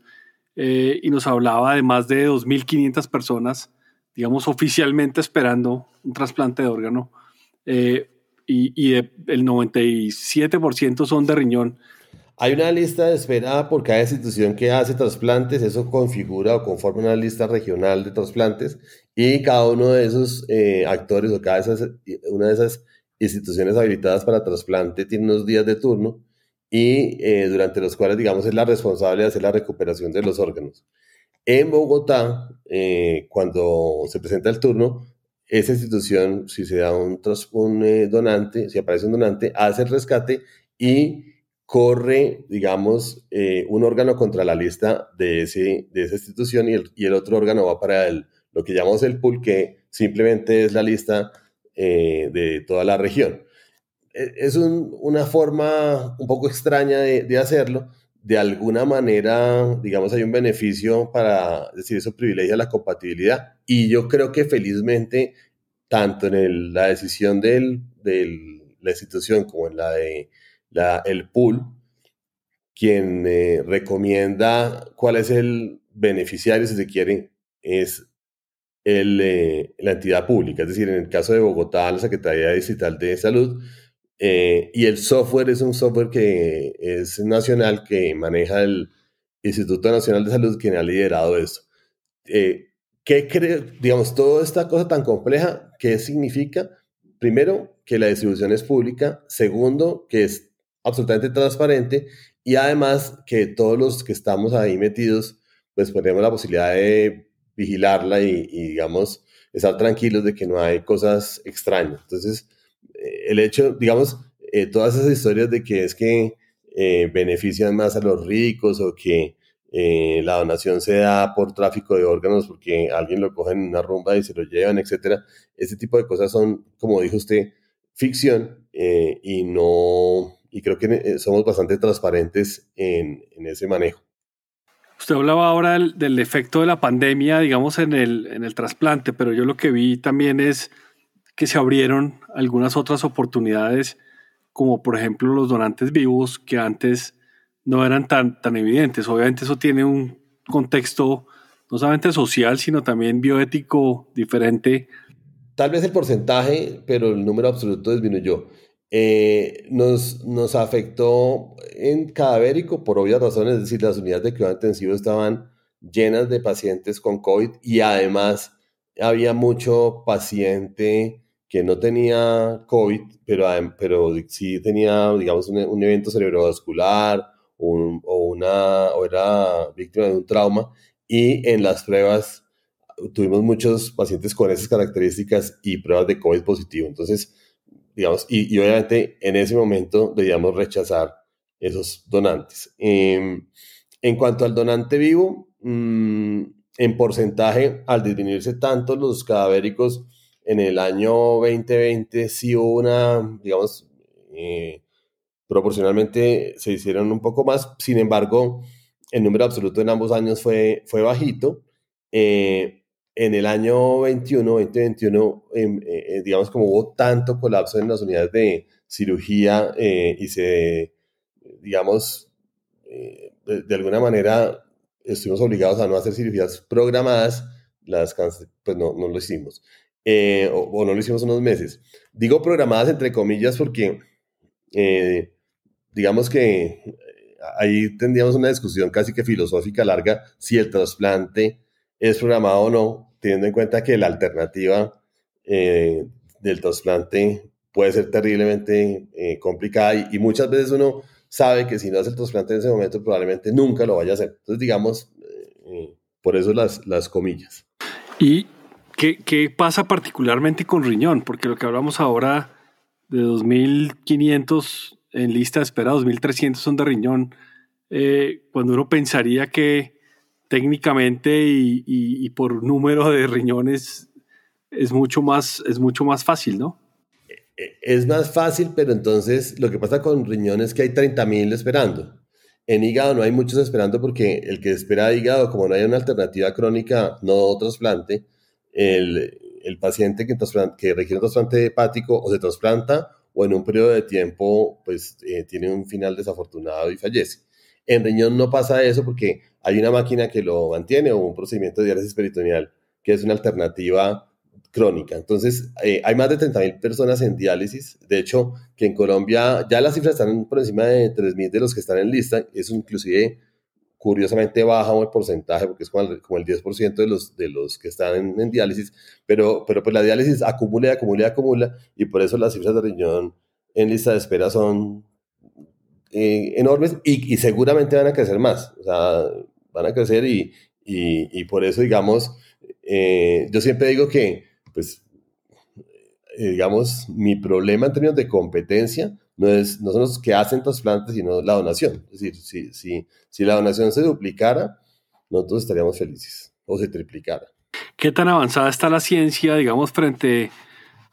eh, 0.55 0.99
y 1.01 1.09
nos 1.09 1.25
hablaba 1.25 1.75
de 1.75 1.81
más 1.81 2.07
de 2.07 2.29
2.500 2.29 3.09
personas, 3.09 3.71
digamos, 4.15 4.47
oficialmente 4.47 5.19
esperando 5.19 5.87
un 6.03 6.13
trasplante 6.13 6.61
de 6.61 6.67
órgano. 6.67 7.11
Eh, 7.65 8.09
y, 8.45 8.93
el 8.93 9.45
97% 9.45 11.05
son 11.05 11.25
de 11.25 11.35
riñón. 11.35 11.77
Hay 12.37 12.53
una 12.53 12.71
lista 12.71 13.05
de 13.05 13.15
espera 13.15 13.69
por 13.69 13.83
cada 13.83 14.01
institución 14.01 14.55
que 14.55 14.71
hace 14.71 14.93
trasplantes, 14.93 15.61
eso 15.61 15.89
configura 15.89 16.55
o 16.55 16.63
conforma 16.63 17.01
una 17.01 17.15
lista 17.15 17.47
regional 17.47 18.03
de 18.03 18.11
trasplantes 18.11 18.77
y 19.15 19.41
cada 19.41 19.67
uno 19.69 19.89
de 19.89 20.05
esos 20.05 20.43
eh, 20.49 20.85
actores 20.85 21.31
o 21.31 21.39
cada 21.41 21.63
una 22.31 22.47
de 22.47 22.53
esas 22.53 22.83
instituciones 23.21 23.77
habilitadas 23.77 24.25
para 24.25 24.43
trasplante 24.43 25.05
tiene 25.05 25.25
unos 25.25 25.45
días 25.45 25.65
de 25.65 25.75
turno 25.75 26.23
y 26.69 27.23
eh, 27.23 27.47
durante 27.49 27.81
los 27.81 27.95
cuales, 27.95 28.17
digamos, 28.17 28.45
es 28.45 28.53
la 28.53 28.65
responsable 28.65 29.23
de 29.23 29.29
hacer 29.29 29.41
la 29.41 29.51
recuperación 29.51 30.11
de 30.11 30.21
los 30.21 30.39
órganos. 30.39 30.85
En 31.45 31.71
Bogotá, 31.71 32.49
cuando 33.29 34.03
se 34.07 34.19
presenta 34.19 34.49
el 34.49 34.59
turno, 34.59 35.05
esa 35.51 35.73
institución, 35.73 36.47
si 36.47 36.65
se 36.65 36.77
da 36.77 36.95
un, 36.95 37.19
un 37.51 37.83
eh, 37.83 38.07
donante, 38.07 38.69
si 38.69 38.79
aparece 38.79 39.05
un 39.05 39.11
donante, 39.11 39.51
hace 39.53 39.81
el 39.81 39.89
rescate 39.89 40.43
y 40.77 41.25
corre, 41.65 42.45
digamos, 42.47 43.27
eh, 43.31 43.65
un 43.67 43.83
órgano 43.83 44.15
contra 44.15 44.45
la 44.45 44.55
lista 44.55 45.09
de, 45.17 45.41
ese, 45.41 45.89
de 45.91 46.03
esa 46.03 46.15
institución 46.15 46.69
y 46.69 46.73
el, 46.73 46.91
y 46.95 47.05
el 47.05 47.13
otro 47.13 47.35
órgano 47.35 47.65
va 47.65 47.81
para 47.81 48.07
el, 48.07 48.27
lo 48.53 48.63
que 48.63 48.73
llamamos 48.73 49.03
el 49.03 49.19
pool, 49.19 49.41
que 49.41 49.83
simplemente 49.89 50.63
es 50.63 50.71
la 50.71 50.83
lista 50.83 51.33
eh, 51.75 52.29
de 52.33 52.61
toda 52.61 52.83
la 52.83 52.97
región. 52.97 53.43
E, 54.13 54.33
es 54.37 54.55
un, 54.55 54.95
una 55.01 55.25
forma 55.25 56.15
un 56.19 56.27
poco 56.27 56.47
extraña 56.47 56.99
de, 56.99 57.23
de, 57.23 57.37
hacerlo. 57.37 57.89
De 58.23 58.37
alguna 58.37 58.85
manera, 58.85 59.75
digamos, 59.81 60.13
hay 60.13 60.23
un 60.23 60.31
beneficio 60.31 61.11
para, 61.11 61.71
decir, 61.75 61.97
eso 61.97 62.15
privilegia 62.15 62.55
la 62.55 62.69
compatibilidad 62.69 63.55
y 63.65 63.89
yo 63.89 64.07
creo 64.07 64.31
que 64.31 64.45
felizmente, 64.45 65.33
tanto 65.87 66.27
en 66.27 66.73
la 66.73 66.87
decisión 66.87 67.41
de 67.41 67.81
la 68.81 68.91
institución 68.91 69.45
como 69.45 69.67
en 69.67 69.77
la 69.77 69.91
de 69.91 70.29
la, 70.69 71.01
el 71.05 71.29
pool, 71.29 71.65
quien 72.75 73.25
eh, 73.27 73.61
recomienda 73.65 74.91
cuál 74.95 75.15
es 75.15 75.29
el 75.29 75.81
beneficiario, 75.93 76.65
si 76.67 76.75
se 76.75 76.87
quiere, 76.87 77.31
es 77.61 78.07
el, 78.83 79.19
eh, 79.21 79.75
la 79.79 79.91
entidad 79.91 80.25
pública. 80.27 80.63
Es 80.63 80.69
decir, 80.69 80.89
en 80.89 80.95
el 80.95 81.09
caso 81.09 81.33
de 81.33 81.39
Bogotá, 81.39 81.91
la 81.91 81.99
Secretaría 81.99 82.51
Digital 82.51 82.97
de 82.97 83.17
Salud, 83.17 83.61
eh, 84.19 84.69
y 84.73 84.85
el 84.85 84.97
software 84.97 85.49
es 85.49 85.61
un 85.61 85.73
software 85.73 86.09
que 86.09 86.73
es 86.79 87.19
nacional, 87.19 87.83
que 87.83 88.13
maneja 88.15 88.61
el 88.63 88.89
Instituto 89.43 89.91
Nacional 89.91 90.25
de 90.25 90.31
Salud, 90.31 90.57
quien 90.59 90.75
ha 90.75 90.83
liderado 90.83 91.37
esto. 91.37 91.61
¿Qué 93.03 93.27
cree, 93.27 93.63
digamos, 93.81 94.13
toda 94.13 94.43
esta 94.43 94.67
cosa 94.67 94.87
tan 94.87 95.03
compleja, 95.03 95.71
qué 95.79 95.97
significa? 95.97 96.69
Primero, 97.17 97.75
que 97.83 97.97
la 97.97 98.07
distribución 98.07 98.51
es 98.51 98.63
pública. 98.63 99.23
Segundo, 99.27 100.05
que 100.07 100.23
es 100.23 100.51
absolutamente 100.83 101.29
transparente. 101.31 102.07
Y 102.43 102.55
además, 102.55 103.19
que 103.25 103.47
todos 103.47 103.77
los 103.77 104.03
que 104.03 104.11
estamos 104.11 104.53
ahí 104.53 104.77
metidos, 104.77 105.39
pues 105.73 105.91
tenemos 105.91 106.21
la 106.21 106.29
posibilidad 106.29 106.73
de 106.73 107.30
vigilarla 107.55 108.21
y, 108.21 108.47
digamos, 108.47 109.23
estar 109.53 109.77
tranquilos 109.77 110.23
de 110.23 110.33
que 110.33 110.47
no 110.47 110.59
hay 110.59 110.81
cosas 110.81 111.41
extrañas. 111.45 112.01
Entonces, 112.03 112.47
eh, 112.93 113.25
el 113.29 113.39
hecho, 113.39 113.73
digamos, 113.73 114.17
eh, 114.51 114.67
todas 114.67 114.95
esas 114.95 115.11
historias 115.11 115.49
de 115.49 115.63
que 115.63 115.83
es 115.83 115.95
que 115.95 116.35
eh, 116.75 117.09
benefician 117.13 117.75
más 117.75 117.95
a 117.95 118.01
los 118.01 118.25
ricos 118.25 118.79
o 118.79 118.93
que 118.95 119.35
la 119.73 120.35
donación 120.35 120.81
se 120.81 120.97
da 120.97 121.33
por 121.33 121.53
tráfico 121.53 121.95
de 121.95 122.03
órganos 122.03 122.45
porque 122.45 122.89
alguien 122.89 123.21
lo 123.21 123.33
coge 123.33 123.53
en 123.53 123.69
una 123.69 123.81
rumba 123.81 124.17
y 124.17 124.23
se 124.23 124.33
lo 124.33 124.43
llevan, 124.43 124.79
etcétera. 124.79 125.23
Ese 125.55 125.77
tipo 125.77 125.97
de 125.97 126.05
cosas 126.05 126.29
son, 126.29 126.65
como 126.77 126.99
dijo 126.99 127.15
usted, 127.15 127.53
ficción 127.93 128.67
y 128.73 129.45
no 129.45 130.37
y 130.49 130.61
creo 130.61 130.77
que 130.77 131.17
somos 131.19 131.45
bastante 131.45 131.77
transparentes 131.77 132.69
en, 132.75 133.23
en 133.31 133.47
ese 133.47 133.65
manejo. 133.65 134.03
Usted 135.01 135.15
hablaba 135.15 135.47
ahora 135.47 135.79
del, 135.79 136.19
efecto 136.19 136.61
de 136.61 136.67
la 136.67 136.79
pandemia, 136.79 137.39
digamos, 137.39 137.79
en 137.79 137.93
el, 137.93 138.27
en 138.27 138.43
el 138.43 138.53
trasplante, 138.53 139.13
pero 139.13 139.33
yo 139.33 139.45
lo 139.45 139.57
que 139.57 139.71
vi 139.71 139.97
también 139.97 140.39
es 140.39 140.69
que 141.35 141.47
se 141.47 141.57
abrieron 141.57 142.19
algunas 142.35 142.77
otras 142.77 143.03
oportunidades, 143.03 143.97
como 144.53 144.83
por 144.83 144.95
ejemplo 144.95 145.33
los 145.33 145.49
donantes 145.49 145.91
vivos, 145.91 146.37
que 146.37 146.59
antes 146.59 147.15
no 147.65 147.83
eran 147.83 148.07
tan, 148.07 148.39
tan 148.41 148.55
evidentes. 148.57 149.07
Obviamente 149.07 149.43
eso 149.43 149.57
tiene 149.57 149.83
un 149.83 150.19
contexto 150.45 151.25
no 151.71 151.79
solamente 151.79 152.11
social, 152.11 152.59
sino 152.59 152.83
también 152.83 153.21
bioético 153.21 154.07
diferente. 154.13 154.87
Tal 155.55 155.71
vez 155.71 155.83
el 155.83 155.91
porcentaje, 155.91 156.79
pero 156.85 157.07
el 157.07 157.25
número 157.25 157.47
absoluto 157.47 157.89
disminuyó. 157.89 158.49
Eh, 158.91 159.67
nos, 159.71 160.25
nos 160.25 160.53
afectó 160.55 161.55
en 161.75 162.09
cadavérico 162.09 162.83
por 162.83 162.99
obvias 162.99 163.21
razones, 163.21 163.55
es 163.55 163.61
decir, 163.61 163.81
las 163.81 163.97
unidades 163.97 164.23
de 164.23 164.33
cuidado 164.33 164.53
intensivo 164.53 164.93
estaban 164.93 165.49
llenas 165.79 166.29
de 166.29 166.41
pacientes 166.41 166.99
con 166.99 167.21
COVID 167.21 167.51
y 167.63 167.79
además 167.79 168.51
había 168.99 169.33
mucho 169.33 170.03
paciente 170.05 171.23
que 171.47 171.63
no 171.63 171.79
tenía 171.79 172.63
COVID, 172.67 173.01
pero, 173.25 173.45
pero 173.77 174.13
sí 174.27 174.61
tenía, 174.61 175.13
digamos, 175.13 175.49
un, 175.49 175.57
un 175.57 175.83
evento 175.83 176.11
cerebrovascular 176.11 177.31
o, 177.57 178.01
una, 178.27 178.89
o 178.89 179.05
era 179.05 179.69
víctima 179.75 180.07
de 180.07 180.17
un 180.17 180.25
trauma 180.25 180.71
y 181.07 181.47
en 181.47 181.63
las 181.63 181.83
pruebas 181.83 182.43
tuvimos 183.13 183.41
muchos 183.41 183.91
pacientes 183.91 184.35
con 184.35 184.51
esas 184.51 184.67
características 184.67 185.59
y 185.63 185.77
pruebas 185.77 186.07
de 186.07 186.19
COVID 186.19 186.43
positivo. 186.43 186.87
Entonces, 186.87 187.33
digamos, 187.95 188.25
y, 188.29 188.57
obviamente 188.57 189.17
en 189.21 189.35
ese 189.35 189.55
momento 189.55 190.13
debíamos 190.15 190.55
rechazar 190.55 191.13
esos 191.59 192.03
donantes. 192.09 192.73
Em, 192.77 193.47
en 194.01 194.15
cuanto 194.15 194.45
al 194.45 194.55
donante 194.55 194.97
vivo, 194.97 195.49
mm, 195.61 196.43
en 196.77 196.97
porcentaje, 196.97 197.83
al 197.87 198.03
disminuirse 198.03 198.55
tanto 198.55 198.95
los 198.95 199.23
cadavéricos 199.23 200.05
en 200.45 200.59
el 200.59 200.79
año 200.79 201.13
2020, 201.13 202.29
sí 202.29 202.55
hubo 202.55 202.75
una, 202.79 203.39
digamos, 203.43 203.87
eh, 204.33 204.83
proporcionalmente 205.47 206.55
se 206.57 206.73
hicieron 206.73 207.11
un 207.11 207.19
poco 207.19 207.43
más, 207.43 207.73
sin 207.77 207.97
embargo, 207.99 208.63
el 209.11 209.23
número 209.23 209.45
absoluto 209.45 209.81
en 209.81 209.89
ambos 209.89 210.11
años 210.11 210.41
fue, 210.41 210.83
fue 210.87 211.01
bajito. 211.01 211.61
Eh, 212.11 212.80
en 213.15 213.35
el 213.35 213.45
año 213.45 214.01
21, 214.01 214.51
2021, 214.51 215.43
em, 215.53 215.77
eh, 215.79 216.05
eh, 216.07 216.21
digamos 216.23 216.49
como 216.49 216.65
hubo 216.65 216.93
tanto 216.93 217.39
colapso 217.39 217.79
en 217.79 217.87
las 217.87 218.01
unidades 218.01 218.31
de 218.31 218.67
cirugía 218.87 219.73
y 219.77 220.27
se, 220.27 220.93
digamos, 221.61 222.29
de, 223.45 223.75
alguna 223.75 223.99
manera 223.99 224.63
estuvimos 225.03 225.41
obligados 225.41 225.79
a 225.79 225.87
no 225.87 225.95
hacer 225.95 226.13
cirugías 226.13 226.61
programadas, 226.69 227.45
las 227.85 228.15
pues 228.63 228.77
no, 228.77 228.93
no 228.93 229.07
lo 229.07 229.17
hicimos. 229.17 229.63
Eh, 230.03 230.49
o, 230.51 230.83
no 230.83 230.93
lo 230.93 230.99
hicimos 230.99 231.21
unos 231.23 231.41
meses. 231.41 231.79
Digo 232.11 232.41
programadas 232.41 232.89
entre 232.89 233.11
comillas 233.11 233.57
porque, 233.57 233.99
eh, 234.71 235.33
digamos 235.91 236.29
que 236.29 236.65
eh, 236.65 236.97
ahí 237.59 237.97
tendríamos 237.97 238.35
una 238.35 238.49
discusión 238.49 238.89
casi 238.89 239.13
que 239.13 239.23
filosófica 239.23 239.85
larga 239.85 240.23
si 240.39 240.57
el 240.57 240.69
trasplante 240.71 241.59
es 242.01 242.17
programado 242.17 242.63
o 242.63 242.69
no, 242.69 243.15
teniendo 243.21 243.47
en 243.47 243.53
cuenta 243.53 243.81
que 243.81 243.97
la 243.97 244.07
alternativa 244.07 245.01
del 245.45 246.61
trasplante 246.61 247.49
puede 247.71 247.93
ser 247.93 248.11
terriblemente 248.11 249.07
complicada 249.39 250.09
y, 250.11 250.19
muchas 250.19 250.49
veces 250.49 250.71
uno 250.71 251.01
sabe 251.29 251.65
que 251.67 251.79
si 251.79 251.89
no 251.89 251.99
hace 251.99 252.09
el 252.09 252.15
trasplante 252.17 252.53
en 252.53 252.59
ese 252.59 252.69
momento 252.69 253.01
probablemente 253.03 253.53
nunca 253.53 253.85
lo 253.85 253.95
vaya 253.95 254.11
a 254.11 254.13
hacer. 254.15 254.35
Entonces, 254.39 254.59
digamos, 254.59 255.11
por 256.21 256.35
eso 256.35 256.53
las, 256.53 256.85
las 256.85 257.07
comillas. 257.07 257.65
Y 258.19 258.45
¿Qué, 259.01 259.49
pasa 259.49 259.85
particularmente 259.85 260.65
con 260.65 260.83
riñón? 260.83 261.21
Porque 261.23 261.47
lo 261.47 261.55
que 261.55 261.65
hablamos 261.65 261.99
ahora 261.99 262.51
de 263.09 263.23
2.500 263.23 264.99
en 265.13 265.33
lista 265.33 265.59
de 265.59 265.63
espera, 265.63 265.93
2.300 265.93 266.55
son 266.55 266.75
de 266.75 266.85
riñón, 266.85 267.33
eh, 267.89 268.43
cuando 268.51 268.73
uno 268.73 268.89
pensaría 268.89 269.47
que 269.47 269.99
técnicamente 270.51 271.31
y, 271.45 272.29
por 272.31 272.61
número 272.61 273.09
de 273.09 273.25
riñones 273.25 274.09
es 274.69 274.91
mucho 274.91 275.21
más, 275.21 275.63
es 275.65 275.79
mucho 275.79 276.03
más 276.03 276.25
fácil, 276.25 276.59
¿no? 276.59 276.77
E, 277.55 277.77
es 277.81 278.05
más 278.05 278.33
fácil, 278.33 278.71
pero 278.75 278.91
entonces 278.91 279.61
lo 279.61 279.71
que 279.71 279.79
pasa 279.79 280.01
con 280.01 280.25
riñón 280.25 280.59
es 280.59 280.73
que 280.73 280.81
hay 280.81 280.89
30.000 280.89 281.53
esperando. 281.53 282.19
En 282.67 282.83
hígado 282.83 283.13
no 283.15 283.21
hay 283.21 283.31
muchos 283.31 283.59
esperando 283.59 284.01
porque 284.01 284.39
el 284.43 284.59
que 284.59 284.71
espera 284.71 285.13
hígado, 285.13 285.49
como 285.49 285.69
no 285.69 285.75
hay 285.75 285.83
una 285.83 285.95
alternativa 285.95 286.53
crónica, 286.53 287.17
no 287.21 287.57
trasplante, 287.57 288.25
el, 288.73 289.77
paciente 289.79 290.27
que, 290.27 290.35
que 290.77 290.93
requiere 290.93 291.15
un 291.15 291.21
trasplante 291.21 291.65
hepático 291.65 292.21
o 292.21 292.29
se 292.29 292.39
trasplanta 292.39 293.07
o 293.33 293.45
en 293.45 293.53
un 293.53 293.63
periodo 293.63 293.91
de 293.91 294.01
tiempo 294.01 294.81
pues 294.83 295.15
eh, 295.25 295.45
tiene 295.45 295.71
un 295.71 295.85
final 295.85 296.17
desafortunado 296.17 296.91
y 296.91 296.97
fallece. 296.97 297.39
En 297.85 298.03
riñón 298.03 298.35
no 298.35 298.49
pasa 298.49 298.83
eso 298.83 299.05
porque 299.05 299.50
hay 299.61 299.79
una 299.79 299.91
máquina 299.91 300.29
que 300.29 300.41
lo 300.41 300.69
mantiene 300.69 301.11
o 301.11 301.17
un 301.17 301.35
procedimiento 301.35 301.81
de 301.81 301.87
diálisis 301.87 302.13
peritoneal 302.13 302.71
que 303.03 303.13
es 303.13 303.23
una 303.23 303.33
alternativa 303.33 304.27
crónica. 304.71 305.15
Entonces, 305.15 305.71
eh, 305.83 306.01
hay 306.03 306.15
más 306.15 306.29
de 306.29 306.37
30.000 306.37 306.79
personas 306.79 307.21
en 307.21 307.35
diálisis. 307.35 307.97
De 308.07 308.19
hecho, 308.19 308.53
que 308.75 308.85
en 308.85 308.93
Colombia 308.93 309.67
ya 309.69 309.81
las 309.81 309.95
cifras 309.95 310.13
están 310.15 310.45
por 310.45 310.59
encima 310.59 310.85
de 310.85 311.13
3.000 311.13 311.49
de 311.51 311.59
los 311.59 311.73
que 311.73 311.81
están 311.81 311.97
en 311.97 312.11
lista. 312.11 312.47
Eso 312.53 312.73
inclusive 312.75 313.39
curiosamente 313.97 314.63
baja 314.63 314.97
el 314.97 315.09
porcentaje, 315.09 315.67
porque 315.67 315.83
es 315.83 315.89
como 315.91 316.11
el, 316.11 316.21
como 316.23 316.39
el 316.39 316.45
10% 316.45 316.95
de 316.95 317.05
los, 317.05 317.37
de 317.37 317.49
los 317.49 317.77
que 317.77 317.87
están 317.87 318.39
en, 318.39 318.49
diálisis, 318.49 318.91
pero, 319.27 319.63
pero 319.67 319.83
pues 319.83 319.93
la 319.93 320.01
diálisis 320.01 320.41
acumula 320.41 320.87
y 320.87 320.89
acumula 320.89 321.21
y 321.21 321.25
acumula, 321.25 321.75
y 321.95 322.05
por 322.05 322.23
eso 322.23 322.35
las 322.39 322.53
cifras 322.53 322.73
de 322.73 322.81
riñón 322.81 323.35
en 323.75 323.89
lista 323.91 324.11
de 324.11 324.17
espera 324.17 324.49
son 324.49 325.05
eh, 326.09 326.55
enormes 326.57 326.97
y, 327.03 327.31
y, 327.31 327.37
seguramente 327.37 327.95
van 327.95 328.07
a 328.07 328.13
crecer 328.13 328.39
más, 328.39 328.73
o 328.79 328.83
sea, 328.83 329.29
van 329.73 329.85
a 329.85 329.93
crecer 329.93 330.25
y, 330.25 330.53
y, 330.83 331.39
y 331.39 331.45
por 331.45 331.63
eso, 331.63 331.81
digamos, 331.81 332.31
eh, 332.83 333.47
yo 333.51 333.61
siempre 333.61 333.89
digo 333.89 334.07
que, 334.07 334.45
pues, 334.73 335.03
eh, 336.37 336.51
digamos, 336.51 337.07
mi 337.09 337.35
problema 337.35 337.87
en 337.87 337.93
términos 337.93 338.15
de 338.15 338.27
competencia 338.27 339.17
no, 339.37 339.47
es, 339.47 339.81
no 339.81 339.91
son 339.91 340.01
los 340.01 340.19
que 340.19 340.33
hacen 340.33 340.63
trasplantes, 340.63 341.15
sino 341.15 341.41
la 341.41 341.53
donación. 341.53 342.05
Es 342.11 342.19
decir, 342.19 342.35
si, 342.35 342.73
si, 342.73 343.07
si 343.29 343.43
la 343.43 343.55
donación 343.55 343.91
se 343.91 344.01
duplicara, 344.01 344.79
nosotros 345.29 345.63
estaríamos 345.63 345.97
felices 345.97 346.53
o 346.65 346.77
se 346.77 346.87
triplicara. 346.87 347.47
¿Qué 347.95 348.11
tan 348.11 348.27
avanzada 348.27 348.69
está 348.69 348.89
la 348.89 348.99
ciencia, 348.99 349.55
digamos, 349.55 349.91
frente 349.91 350.51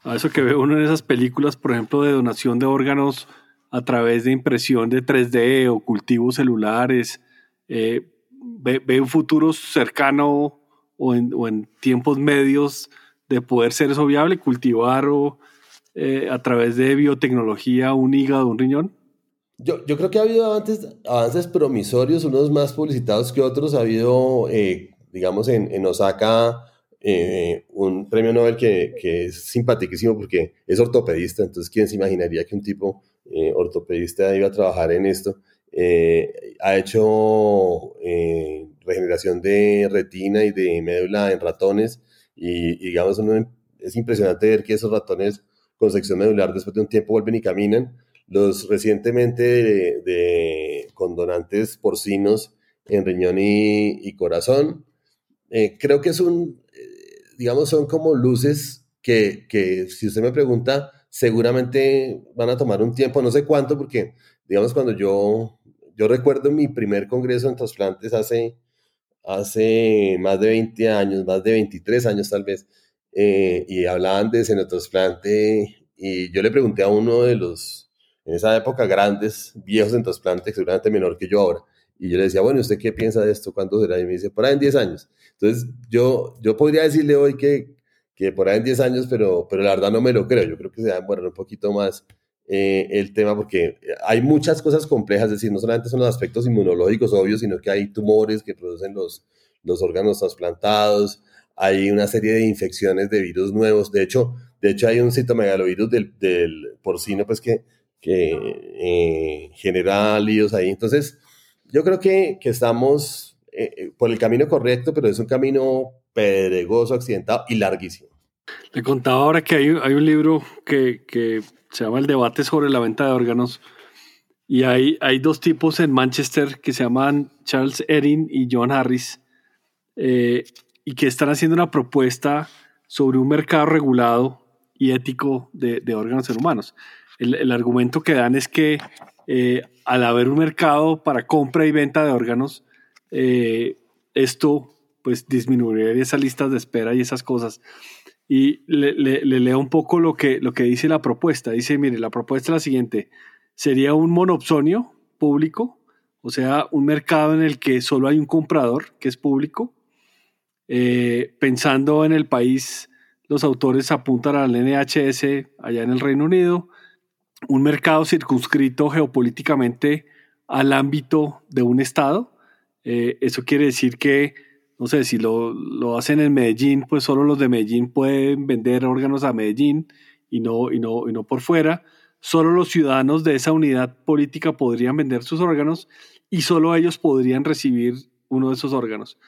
a 0.03 0.15
eso 0.15 0.29
que 0.29 0.41
ve 0.41 0.55
uno 0.55 0.77
en 0.77 0.83
esas 0.83 1.01
películas, 1.01 1.55
por 1.55 1.71
ejemplo, 1.71 2.03
de 2.03 2.11
donación 2.11 2.59
de 2.59 2.65
órganos 2.65 3.27
a 3.71 3.83
través 3.83 4.23
de 4.23 4.31
impresión 4.31 4.89
de 4.89 5.03
3D 5.03 5.71
o 5.71 5.79
cultivos 5.79 6.35
celulares? 6.35 7.21
Eh, 7.67 8.01
ve, 8.59 9.01
un 9.01 9.07
futuro 9.07 9.53
cercano 9.53 10.59
o 10.97 11.15
en, 11.15 11.69
tiempos 11.79 12.17
medios 12.17 12.89
de 13.29 13.41
poder 13.41 13.71
ser 13.71 13.91
eso 13.91 14.05
viable, 14.05 14.37
cultivar 14.37 15.05
o 15.05 15.39
eh, 15.95 16.27
a 16.29 16.41
través 16.41 16.75
de 16.75 16.95
biotecnología 16.95 17.93
un 17.93 18.13
hígado, 18.13 18.47
un 18.47 18.57
riñón? 18.57 18.95
Yo, 19.57 19.85
yo 19.85 19.97
creo 19.97 20.09
que 20.09 20.19
ha 20.19 20.23
habido 20.23 20.45
avances, 20.45 20.87
avances 21.05 21.47
promisorios, 21.47 22.23
unos 22.25 22.51
más 22.51 22.73
publicitados 22.73 23.31
que 23.31 23.41
otros. 23.41 23.73
Ha 23.73 23.81
habido, 23.81 24.47
eh, 24.49 24.95
digamos, 25.11 25.47
en, 25.47 25.71
en 25.71 25.85
Osaka 25.85 26.65
eh, 27.01 27.65
un 27.69 28.09
premio 28.09 28.33
Nobel 28.33 28.57
que, 28.57 28.93
que, 28.99 29.25
es 29.25 29.45
simpaticísimo 29.45 30.17
porque 30.17 30.53
es 30.67 30.79
ortopedista. 30.79 31.43
Entonces, 31.43 31.69
¿quién 31.69 31.87
se 31.87 31.95
imaginaría 31.95 32.43
que 32.45 32.55
un 32.55 32.61
tipo 32.61 33.03
ortopedista 33.55 34.35
iba 34.35 34.47
a 34.47 34.51
trabajar 34.51 34.91
en 34.91 35.05
esto? 35.05 35.35
Ha 36.61 36.77
hecho 36.77 37.95
regeneración 38.85 39.41
de 39.41 39.87
retina 39.91 40.43
y 40.43 40.51
de 40.51 40.81
médula 40.81 41.31
en 41.31 41.39
ratones. 41.39 42.01
Y, 42.35 42.73
y 42.73 42.89
digamos, 42.89 43.19
uno, 43.19 43.51
es 43.79 43.95
impresionante 43.95 44.49
ver 44.49 44.63
que 44.63 44.73
esos 44.73 44.91
ratones 44.91 45.43
con 45.77 45.91
sección 45.91 46.19
medular 46.19 46.53
después 46.53 46.73
de 46.73 46.81
un 46.81 46.87
tiempo 46.87 47.13
vuelven 47.13 47.35
y 47.35 47.41
caminan. 47.41 47.97
Los 48.27 48.67
recientemente 48.67 50.01
de, 50.01 50.87
con 50.93 51.15
donantes 51.15 51.77
porcinos 51.77 52.53
en 52.85 53.05
riñón 53.05 53.37
y, 53.39 54.15
corazón. 54.15 54.85
Eh, 55.49 55.77
creo 55.79 56.01
que 56.01 56.09
es 56.09 56.19
un, 56.19 56.61
eh, 56.73 57.35
digamos, 57.37 57.69
son 57.69 57.87
como 57.87 58.13
luces 58.13 58.85
que, 59.01 59.47
que, 59.47 59.87
si 59.89 60.07
usted 60.07 60.21
me 60.21 60.31
pregunta, 60.31 60.91
seguramente 61.09 62.21
van 62.35 62.49
a 62.49 62.57
tomar 62.57 62.83
un 62.83 62.93
tiempo, 62.93 63.21
no 63.21 63.31
sé 63.31 63.45
cuánto, 63.45 63.77
porque, 63.77 64.13
digamos, 64.47 64.73
cuando 64.73 64.91
yo, 64.91 65.58
yo 65.99 66.07
recuerdo 66.07 66.49
mi 66.49 66.69
primer 66.69 67.09
congreso 67.09 67.49
en 67.49 67.57
trasplantes 67.57 68.13
hace, 68.13 68.55
hace 69.25 70.15
más 70.17 70.39
de 70.39 70.47
20 70.47 70.87
años, 70.87 71.25
más 71.25 71.43
de 71.43 71.51
23 71.51 72.05
años 72.05 72.29
tal 72.29 72.45
vez, 72.45 72.65
eh, 73.11 73.65
y 73.67 73.85
hablaban 73.85 74.31
de 74.31 74.45
trasplante 74.65 75.87
y 75.97 76.31
yo 76.31 76.41
le 76.41 76.51
pregunté 76.51 76.83
a 76.83 76.87
uno 76.87 77.23
de 77.23 77.35
los, 77.35 77.91
en 78.23 78.35
esa 78.35 78.55
época, 78.55 78.85
grandes, 78.85 79.51
viejos 79.65 79.93
en 79.93 80.03
trasplante, 80.03 80.53
seguramente 80.53 80.89
menor 80.89 81.17
que 81.17 81.27
yo 81.27 81.41
ahora, 81.41 81.59
y 81.97 82.09
yo 82.09 82.17
le 82.17 82.23
decía, 82.23 82.39
bueno, 82.39 82.61
¿usted 82.61 82.77
qué 82.77 82.93
piensa 82.93 83.19
de 83.25 83.33
esto? 83.33 83.53
¿Cuánto 83.53 83.81
será? 83.81 83.99
Y 83.99 84.05
me 84.05 84.13
dice, 84.13 84.29
por 84.29 84.45
ahí 84.45 84.53
en 84.53 84.59
10 84.59 84.75
años. 84.77 85.09
Entonces, 85.33 85.69
yo, 85.89 86.35
yo 86.41 86.55
podría 86.55 86.83
decirle 86.83 87.17
hoy 87.17 87.35
que, 87.35 87.75
que 88.15 88.31
por 88.31 88.47
ahí 88.47 88.59
en 88.59 88.63
10 88.63 88.79
años, 88.79 89.07
pero, 89.09 89.49
pero 89.49 89.63
la 89.63 89.71
verdad 89.71 89.91
no 89.91 89.99
me 89.99 90.13
lo 90.13 90.25
creo. 90.29 90.47
Yo 90.47 90.57
creo 90.57 90.71
que 90.71 90.81
se 90.81 90.91
va 90.91 90.95
a 90.95 91.01
demorar 91.01 91.25
un 91.25 91.33
poquito 91.33 91.73
más 91.73 92.05
eh, 92.51 92.87
el 92.99 93.13
tema 93.13 93.35
porque 93.35 93.77
hay 94.03 94.21
muchas 94.21 94.63
cosas 94.63 94.87
complejas, 94.87 95.25
es 95.25 95.33
decir, 95.33 95.51
no 95.51 95.59
solamente 95.59 95.87
son 95.87 95.99
los 95.99 96.09
aspectos 96.09 96.47
inmunológicos 96.47 97.13
obvios, 97.13 97.41
sino 97.41 97.59
que 97.59 97.69
hay 97.69 97.93
tumores 97.93 98.41
que 98.41 98.55
producen 98.55 98.95
los, 98.95 99.23
los 99.61 99.83
órganos 99.83 100.17
trasplantados, 100.17 101.21
hay 101.55 101.91
una 101.91 102.07
serie 102.07 102.33
de 102.33 102.47
infecciones 102.47 103.11
de 103.11 103.21
virus 103.21 103.53
nuevos. 103.53 103.91
De 103.91 104.01
hecho, 104.01 104.33
de 104.61 104.71
hecho 104.71 104.87
hay 104.87 104.99
un 104.99 105.11
citomegalovirus 105.11 105.91
del, 105.91 106.17
del 106.17 106.77
porcino 106.81 107.23
pues 107.27 107.39
que, 107.39 107.65
que 108.01 108.31
eh, 108.31 109.51
genera 109.53 110.19
líos 110.19 110.55
ahí. 110.55 110.69
Entonces, 110.69 111.19
yo 111.65 111.83
creo 111.83 111.99
que, 111.99 112.39
que 112.41 112.49
estamos 112.49 113.37
eh, 113.51 113.91
por 113.95 114.09
el 114.09 114.17
camino 114.17 114.47
correcto, 114.47 114.91
pero 114.91 115.07
es 115.07 115.19
un 115.19 115.27
camino 115.27 115.91
pedregoso, 116.13 116.95
accidentado 116.95 117.45
y 117.47 117.55
larguísimo. 117.55 118.09
Le 118.73 118.81
contaba 118.81 119.21
ahora 119.21 119.43
que 119.43 119.55
hay, 119.55 119.67
hay 119.81 119.93
un 119.93 120.05
libro 120.05 120.41
que, 120.65 121.03
que, 121.05 121.41
se 121.71 121.83
llama 121.83 121.99
El 121.99 122.07
debate 122.07 122.43
sobre 122.43 122.69
la 122.69 122.79
venta 122.79 123.05
de 123.05 123.11
órganos. 123.11 123.61
Y 124.47 124.63
hay, 124.63 124.97
hay 125.01 125.19
dos 125.19 125.39
tipos 125.39 125.79
en 125.79 125.91
Manchester 125.91 126.59
que 126.59 126.73
se 126.73 126.83
llaman 126.83 127.31
Charles 127.43 127.83
Erin 127.87 128.27
y 128.31 128.47
John 128.51 128.71
Harris 128.71 129.21
y 129.95 130.95
que 130.95 131.07
están 131.07 131.29
haciendo 131.29 131.53
una 131.53 131.69
propuesta 131.69 132.49
sobre 132.87 133.19
un 133.19 133.27
mercado 133.27 133.67
regulado 133.67 134.41
y 134.73 134.91
ético 134.91 135.51
de, 135.53 135.83
órganos 135.93 136.29
en 136.29 136.37
humanos. 136.37 136.73
El, 137.19 137.51
argumento 137.51 138.01
que 138.01 138.13
dan 138.13 138.33
es 138.33 138.47
que 138.47 138.79
eh, 139.27 139.61
al 139.85 140.03
haber 140.03 140.29
un 140.29 140.39
mercado 140.39 141.03
para 141.03 141.27
compra 141.27 141.67
y 141.67 141.71
venta 141.71 142.03
de 142.03 142.11
órganos, 142.11 142.63
eh, 143.11 143.77
esto 144.15 144.73
pues 145.03 145.27
disminuiría 145.27 145.91
esas 146.01 146.21
listas 146.21 146.49
de 146.49 146.57
espera 146.57 146.95
y 146.95 147.01
esas 147.01 147.21
cosas. 147.21 147.61
Y 148.31 148.61
le, 148.67 148.93
leo 148.93 149.59
un 149.59 149.69
poco 149.69 149.99
lo 149.99 150.13
que, 150.13 150.39
lo 150.39 150.53
que 150.53 150.63
dice 150.63 150.87
la 150.87 151.01
propuesta. 151.01 151.49
Dice, 151.51 151.79
mire, 151.79 151.97
la 151.97 152.11
propuesta 152.11 152.51
es 152.51 152.53
la 152.53 152.59
siguiente. 152.59 153.09
Sería 153.55 153.95
un 153.95 154.11
monopsonio 154.11 154.93
público, 155.17 155.79
o 156.21 156.29
sea, 156.29 156.67
un 156.71 156.85
mercado 156.85 157.33
en 157.33 157.41
el 157.41 157.57
que 157.57 157.81
solo 157.81 158.07
hay 158.07 158.19
un 158.19 158.27
comprador, 158.27 158.93
que 158.99 159.09
es 159.09 159.17
público, 159.17 159.73
eh, 160.67 161.35
pensando 161.39 162.05
en 162.05 162.13
el 162.13 162.27
país, 162.27 162.91
los 163.27 163.43
autores 163.43 163.91
apuntan 163.91 164.35
al 164.35 164.51
NHS 164.51 165.23
allá 165.57 165.81
en 165.81 165.89
el 165.89 165.99
Reino 165.99 166.25
Unido, 166.25 166.69
un 167.47 167.63
mercado 167.63 168.05
circunscrito 168.05 168.89
geopolíticamente 168.89 170.05
al 170.47 170.73
ámbito 170.73 171.41
de 171.49 171.63
un 171.63 171.79
Estado. 171.79 172.31
Eh, 172.83 173.17
eso 173.21 173.43
quiere 173.43 173.65
decir 173.65 173.97
que 173.97 174.35
no 174.79 174.87
sé, 174.87 175.03
si 175.03 175.17
lo, 175.17 175.53
lo, 175.53 175.97
hacen 175.97 176.21
en 176.21 176.33
Medellín, 176.33 176.85
pues 176.87 177.03
solo 177.03 177.25
los 177.25 177.37
de 177.37 177.49
Medellín 177.49 177.91
pueden 177.91 178.47
vender 178.47 178.85
órganos 178.85 179.25
a 179.25 179.33
Medellín 179.33 179.87
y 180.29 180.39
no, 180.39 180.71
y 180.71 180.79
no, 180.79 181.09
y 181.09 181.11
no 181.11 181.25
por 181.25 181.41
fuera. 181.41 181.83
Solo 182.21 182.51
los 182.51 182.69
ciudadanos 182.69 183.25
de 183.25 183.35
esa 183.35 183.51
unidad 183.51 183.97
política 184.05 184.55
podrían 184.55 184.95
vender 184.95 185.23
sus 185.23 185.41
órganos 185.41 185.89
y 186.29 186.41
solo 186.41 186.73
ellos 186.75 186.97
podrían 186.97 187.43
recibir 187.43 187.95
uno 188.29 188.49
de 188.49 188.55
esos 188.55 188.71
órganos. 188.71 189.19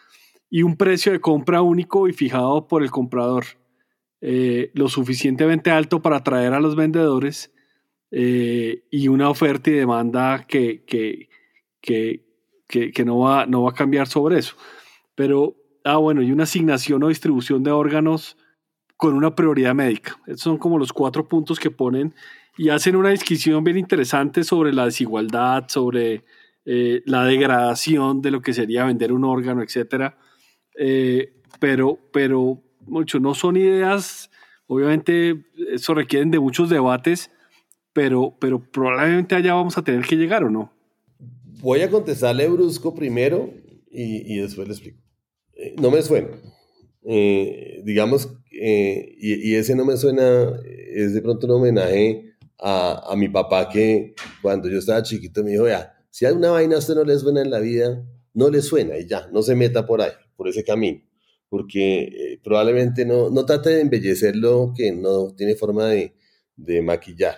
Y 0.49 0.63
un 0.63 0.77
precio 0.77 1.11
de 1.11 1.19
compra 1.19 1.61
único 1.61 2.07
y 2.07 2.13
fijado 2.13 2.67
por 2.69 2.81
el 2.81 2.89
comprador, 2.89 3.43
eh, 4.21 4.71
lo 4.73 4.87
suficientemente 4.87 5.69
alto 5.69 6.01
para 6.01 6.17
atraer 6.17 6.53
a 6.53 6.61
los 6.61 6.77
vendedores 6.77 7.53
eh, 8.11 8.85
y 8.89 9.09
una 9.09 9.29
oferta 9.29 9.69
y 9.69 9.73
demanda 9.73 10.45
que, 10.47 10.85
que, 10.85 11.27
que, 11.81 12.23
que, 12.67 13.05
no, 13.05 13.19
va, 13.19 13.45
no 13.45 13.63
va 13.63 13.71
a 13.71 13.73
cambiar 13.73 14.07
sobre 14.07 14.39
eso. 14.39 14.55
Pero, 15.15 15.55
ah, 15.83 15.97
bueno, 15.97 16.21
y 16.21 16.31
una 16.31 16.43
asignación 16.43 17.03
o 17.03 17.09
distribución 17.09 17.63
de 17.63 17.71
órganos 17.71 18.37
con 18.97 19.15
una 19.15 19.35
prioridad 19.35 19.73
médica. 19.73 20.17
Esos 20.27 20.41
son 20.41 20.57
como 20.57 20.77
los 20.77 20.93
cuatro 20.93 21.27
puntos 21.27 21.59
que 21.59 21.71
ponen 21.71 22.13
y 22.57 22.69
hacen 22.69 22.95
una 22.95 23.09
discusión 23.09 23.63
bien 23.63 23.77
interesante 23.77 24.43
sobre 24.43 24.73
la 24.73 24.85
desigualdad, 24.85 25.65
sobre 25.67 26.23
eh, 26.65 27.01
la 27.05 27.25
degradación 27.25 28.21
de 28.21 28.29
lo 28.29 28.41
que 28.41 28.53
sería 28.53 28.85
vender 28.85 29.11
un 29.11 29.23
órgano, 29.23 29.63
etcétera. 29.63 30.17
Eh, 30.77 31.33
pero, 31.59 31.97
pero 32.13 32.61
mucho 32.85 33.19
no 33.19 33.33
son 33.33 33.57
ideas, 33.57 34.29
obviamente 34.67 35.45
eso 35.71 35.93
requieren 35.93 36.29
de 36.29 36.39
muchos 36.39 36.69
debates, 36.69 37.31
pero, 37.93 38.35
pero 38.39 38.59
probablemente 38.59 39.35
allá 39.35 39.53
vamos 39.53 39.77
a 39.77 39.83
tener 39.83 40.05
que 40.05 40.15
llegar 40.15 40.43
o 40.43 40.49
no. 40.49 40.71
Voy 41.61 41.81
a 41.81 41.89
contestarle 41.89 42.47
brusco 42.49 42.93
primero 42.93 43.49
y, 43.91 44.37
después 44.39 44.67
le 44.67 44.73
explico. 44.73 45.01
Eh, 45.53 45.75
no 45.79 45.91
me 45.91 46.01
suena. 46.01 46.29
Eh, 47.03 47.81
digamos, 47.83 48.29
eh, 48.51 49.15
y, 49.17 49.55
ese 49.55 49.75
no 49.75 49.85
me 49.85 49.97
suena, 49.97 50.59
es 50.65 51.13
de 51.13 51.21
pronto 51.21 51.47
un 51.47 51.53
homenaje 51.53 52.35
a, 52.59 53.11
a, 53.11 53.15
mi 53.15 53.27
papá 53.27 53.69
que 53.69 54.13
cuando 54.41 54.69
yo 54.69 54.79
estaba 54.79 55.01
chiquito 55.01 55.43
me 55.43 55.51
dijo, 55.51 55.63
vea, 55.63 55.93
si 56.09 56.25
hay 56.25 56.33
una 56.33 56.51
vaina 56.51 56.75
a 56.75 56.79
usted 56.79 56.93
no 56.93 57.03
le 57.03 57.17
suena 57.17 57.41
en 57.41 57.49
la 57.49 57.59
vida, 57.59 58.05
no 58.33 58.49
le 58.49 58.61
suena 58.61 58.97
y 58.97 59.07
ya, 59.07 59.27
no 59.31 59.41
se 59.41 59.55
meta 59.55 59.85
por 59.85 60.01
ahí, 60.01 60.11
por 60.35 60.47
ese 60.47 60.63
camino, 60.63 61.01
porque 61.49 62.39
probablemente 62.43 63.03
no, 63.03 63.31
no 63.31 63.45
trate 63.45 63.71
de 63.71 63.81
embellecer 63.81 64.35
lo 64.35 64.73
que 64.75 64.91
no 64.91 65.33
tiene 65.33 65.55
forma 65.55 65.87
de, 65.87 66.13
de 66.55 66.81
maquillar. 66.83 67.35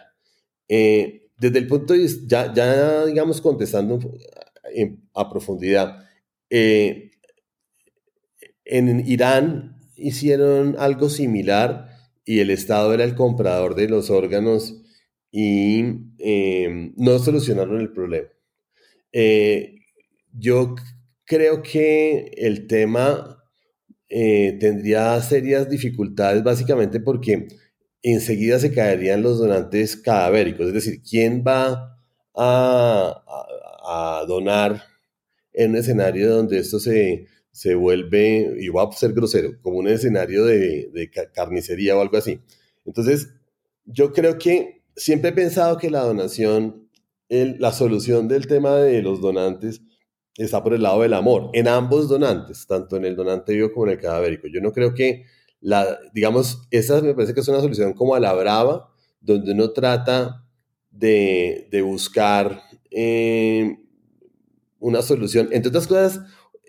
desde 0.67 1.57
el 1.57 1.67
punto 1.67 1.93
de 1.93 1.99
vista, 1.99 2.25
ya, 2.27 2.53
ya 2.53 3.05
digamos 3.05 3.39
contestando 3.39 3.97
a 5.13 5.29
profundidad, 5.29 6.02
eh, 6.55 7.09
en 8.63 9.07
Irán 9.07 9.79
hicieron 9.95 10.75
algo 10.77 11.09
similar 11.09 11.89
y 12.25 12.41
el 12.41 12.51
Estado 12.51 12.93
era 12.93 13.03
el 13.03 13.15
comprador 13.15 13.73
de 13.73 13.89
los 13.89 14.11
órganos 14.11 14.79
y 15.31 15.83
eh, 16.19 16.93
no 16.95 17.17
solucionaron 17.17 17.81
el 17.81 17.91
problema. 17.91 18.27
Eh, 19.11 19.77
yo 20.31 20.75
creo 21.25 21.63
que 21.63 22.31
el 22.37 22.67
tema 22.67 23.39
tendría 24.07 25.19
serias 25.21 25.67
dificultades 25.67 26.43
básicamente 26.43 26.99
porque 26.99 27.47
enseguida 28.03 28.59
se 28.59 28.71
caerían 28.71 29.23
los 29.23 29.39
donantes 29.39 29.95
cadavéricos, 29.95 30.67
es 30.67 30.73
decir, 30.75 31.01
¿quién 31.01 31.43
va 31.43 31.97
a, 32.35 33.23
a 33.87 34.25
donar 34.27 34.92
en 35.53 35.71
un 35.71 35.77
escenario 35.77 36.35
donde 36.35 36.59
esto 36.59 36.79
se, 36.79 37.27
se 37.51 37.75
vuelve, 37.75 38.55
y 38.59 38.69
va 38.69 38.83
a 38.83 38.91
ser 38.91 39.13
grosero, 39.13 39.59
como 39.61 39.77
un 39.77 39.87
escenario 39.87 40.45
de, 40.45 40.89
de 40.93 41.09
carnicería 41.33 41.95
o 41.95 42.01
algo 42.01 42.17
así. 42.17 42.39
Entonces, 42.85 43.29
yo 43.85 44.11
creo 44.11 44.37
que 44.37 44.83
siempre 44.95 45.29
he 45.29 45.33
pensado 45.33 45.77
que 45.77 45.89
la 45.89 46.03
donación, 46.03 46.89
la 47.29 47.71
solución 47.71 48.27
del 48.27 48.47
tema 48.47 48.77
de 48.77 49.01
los 49.01 49.21
donantes 49.21 49.81
está 50.37 50.63
por 50.63 50.73
el 50.73 50.81
lado 50.81 51.01
del 51.01 51.13
amor, 51.13 51.49
en 51.53 51.67
ambos 51.67 52.09
donantes, 52.09 52.65
tanto 52.67 52.97
en 52.97 53.05
el 53.05 53.15
donante 53.15 53.53
vivo 53.53 53.71
como 53.71 53.85
en 53.87 53.93
el 53.93 53.99
cadavérico. 53.99 54.47
Yo 54.47 54.61
no 54.61 54.71
creo 54.71 54.93
que, 54.93 55.25
la, 55.61 55.99
digamos, 56.13 56.67
esa 56.71 57.01
me 57.01 57.13
parece 57.13 57.33
que 57.33 57.41
es 57.41 57.47
una 57.47 57.61
solución 57.61 57.93
como 57.93 58.15
a 58.15 58.19
la 58.19 58.33
brava, 58.33 58.91
donde 59.21 59.51
uno 59.51 59.71
trata 59.71 60.45
de, 60.91 61.67
de 61.71 61.81
buscar 61.81 62.61
eh, 62.91 63.77
una 64.83 65.01
solución. 65.01 65.49
Entre 65.51 65.69
otras 65.69 65.87
cosas, 65.87 66.19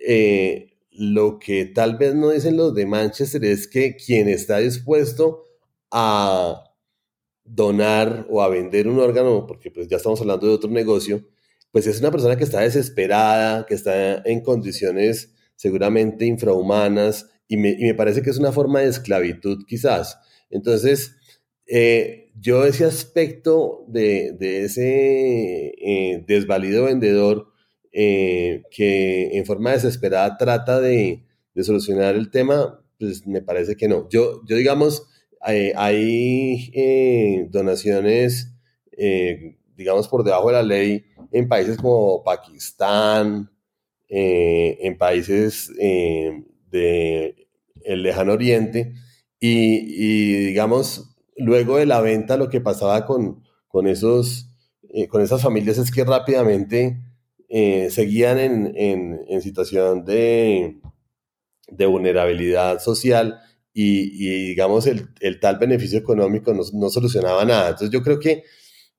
eh, 0.06 0.78
lo 0.92 1.38
que 1.40 1.66
tal 1.66 1.98
vez 1.98 2.14
no 2.14 2.30
dicen 2.30 2.56
los 2.56 2.74
de 2.74 2.86
Manchester 2.86 3.44
es 3.44 3.66
que 3.66 3.96
quien 3.96 4.28
está 4.28 4.58
dispuesto 4.58 5.42
a 5.90 6.62
donar 7.44 8.26
o 8.30 8.40
a 8.40 8.48
vender 8.48 8.86
un 8.86 9.00
órgano, 9.00 9.46
porque 9.46 9.70
pues 9.70 9.88
ya 9.88 9.96
estamos 9.96 10.20
hablando 10.20 10.46
de 10.46 10.54
otro 10.54 10.70
negocio, 10.70 11.26
pues 11.72 11.88
es 11.88 11.98
una 11.98 12.12
persona 12.12 12.36
que 12.36 12.44
está 12.44 12.60
desesperada, 12.60 13.66
que 13.66 13.74
está 13.74 14.22
en 14.24 14.40
condiciones 14.40 15.34
seguramente 15.56 16.24
infrahumanas 16.24 17.28
y 17.48 17.56
me, 17.56 17.70
y 17.70 17.84
me 17.84 17.94
parece 17.94 18.22
que 18.22 18.30
es 18.30 18.38
una 18.38 18.52
forma 18.52 18.80
de 18.80 18.88
esclavitud 18.88 19.64
quizás. 19.66 20.18
Entonces, 20.50 21.16
eh, 21.66 22.30
yo 22.38 22.64
ese 22.64 22.84
aspecto 22.84 23.84
de, 23.88 24.36
de 24.38 24.64
ese 24.64 25.74
eh, 25.76 26.24
desvalido 26.28 26.84
vendedor, 26.84 27.53
eh, 27.96 28.64
que 28.72 29.38
en 29.38 29.46
forma 29.46 29.70
desesperada 29.70 30.36
trata 30.36 30.80
de, 30.80 31.22
solucionar 31.62 32.16
el 32.16 32.28
tema, 32.28 32.84
pues 32.98 33.24
me 33.24 33.40
parece 33.40 33.76
que 33.76 33.86
no. 33.86 34.08
Yo, 34.08 34.40
yo 34.46 34.56
digamos, 34.56 35.06
hay, 35.40 36.72
eh, 36.74 37.46
donaciones, 37.50 38.52
eh, 38.98 39.58
digamos, 39.76 40.08
por 40.08 40.24
debajo 40.24 40.48
de 40.48 40.54
la 40.54 40.64
ley 40.64 41.04
en 41.30 41.46
países 41.46 41.76
como 41.76 42.24
Pakistán, 42.24 43.52
en 44.08 44.98
países 44.98 45.70
del 45.76 47.46
el 47.84 48.02
lejano 48.02 48.32
oriente, 48.32 48.94
y, 49.38 50.46
digamos, 50.46 51.14
luego 51.36 51.76
de 51.76 51.86
la 51.86 52.00
venta 52.00 52.36
lo 52.36 52.48
que 52.48 52.60
pasaba 52.60 53.06
con, 53.06 53.44
con, 53.68 53.86
esos, 53.86 54.48
con 55.10 55.22
esas 55.22 55.42
familias 55.42 55.78
es 55.78 55.92
que 55.92 56.04
rápidamente 56.04 57.03
eh, 57.56 57.88
seguían 57.88 58.40
en, 58.40 59.40
situación 59.40 60.04
de, 60.04 60.80
vulnerabilidad 61.86 62.80
social 62.80 63.38
y, 63.72 64.48
digamos, 64.48 64.88
el, 64.88 65.38
tal 65.40 65.58
beneficio 65.58 65.96
económico 65.96 66.52
no, 66.52 66.90
solucionaba 66.90 67.44
nada. 67.44 67.68
Entonces 67.68 67.90
yo 67.90 68.02
creo 68.02 68.18
que, 68.18 68.42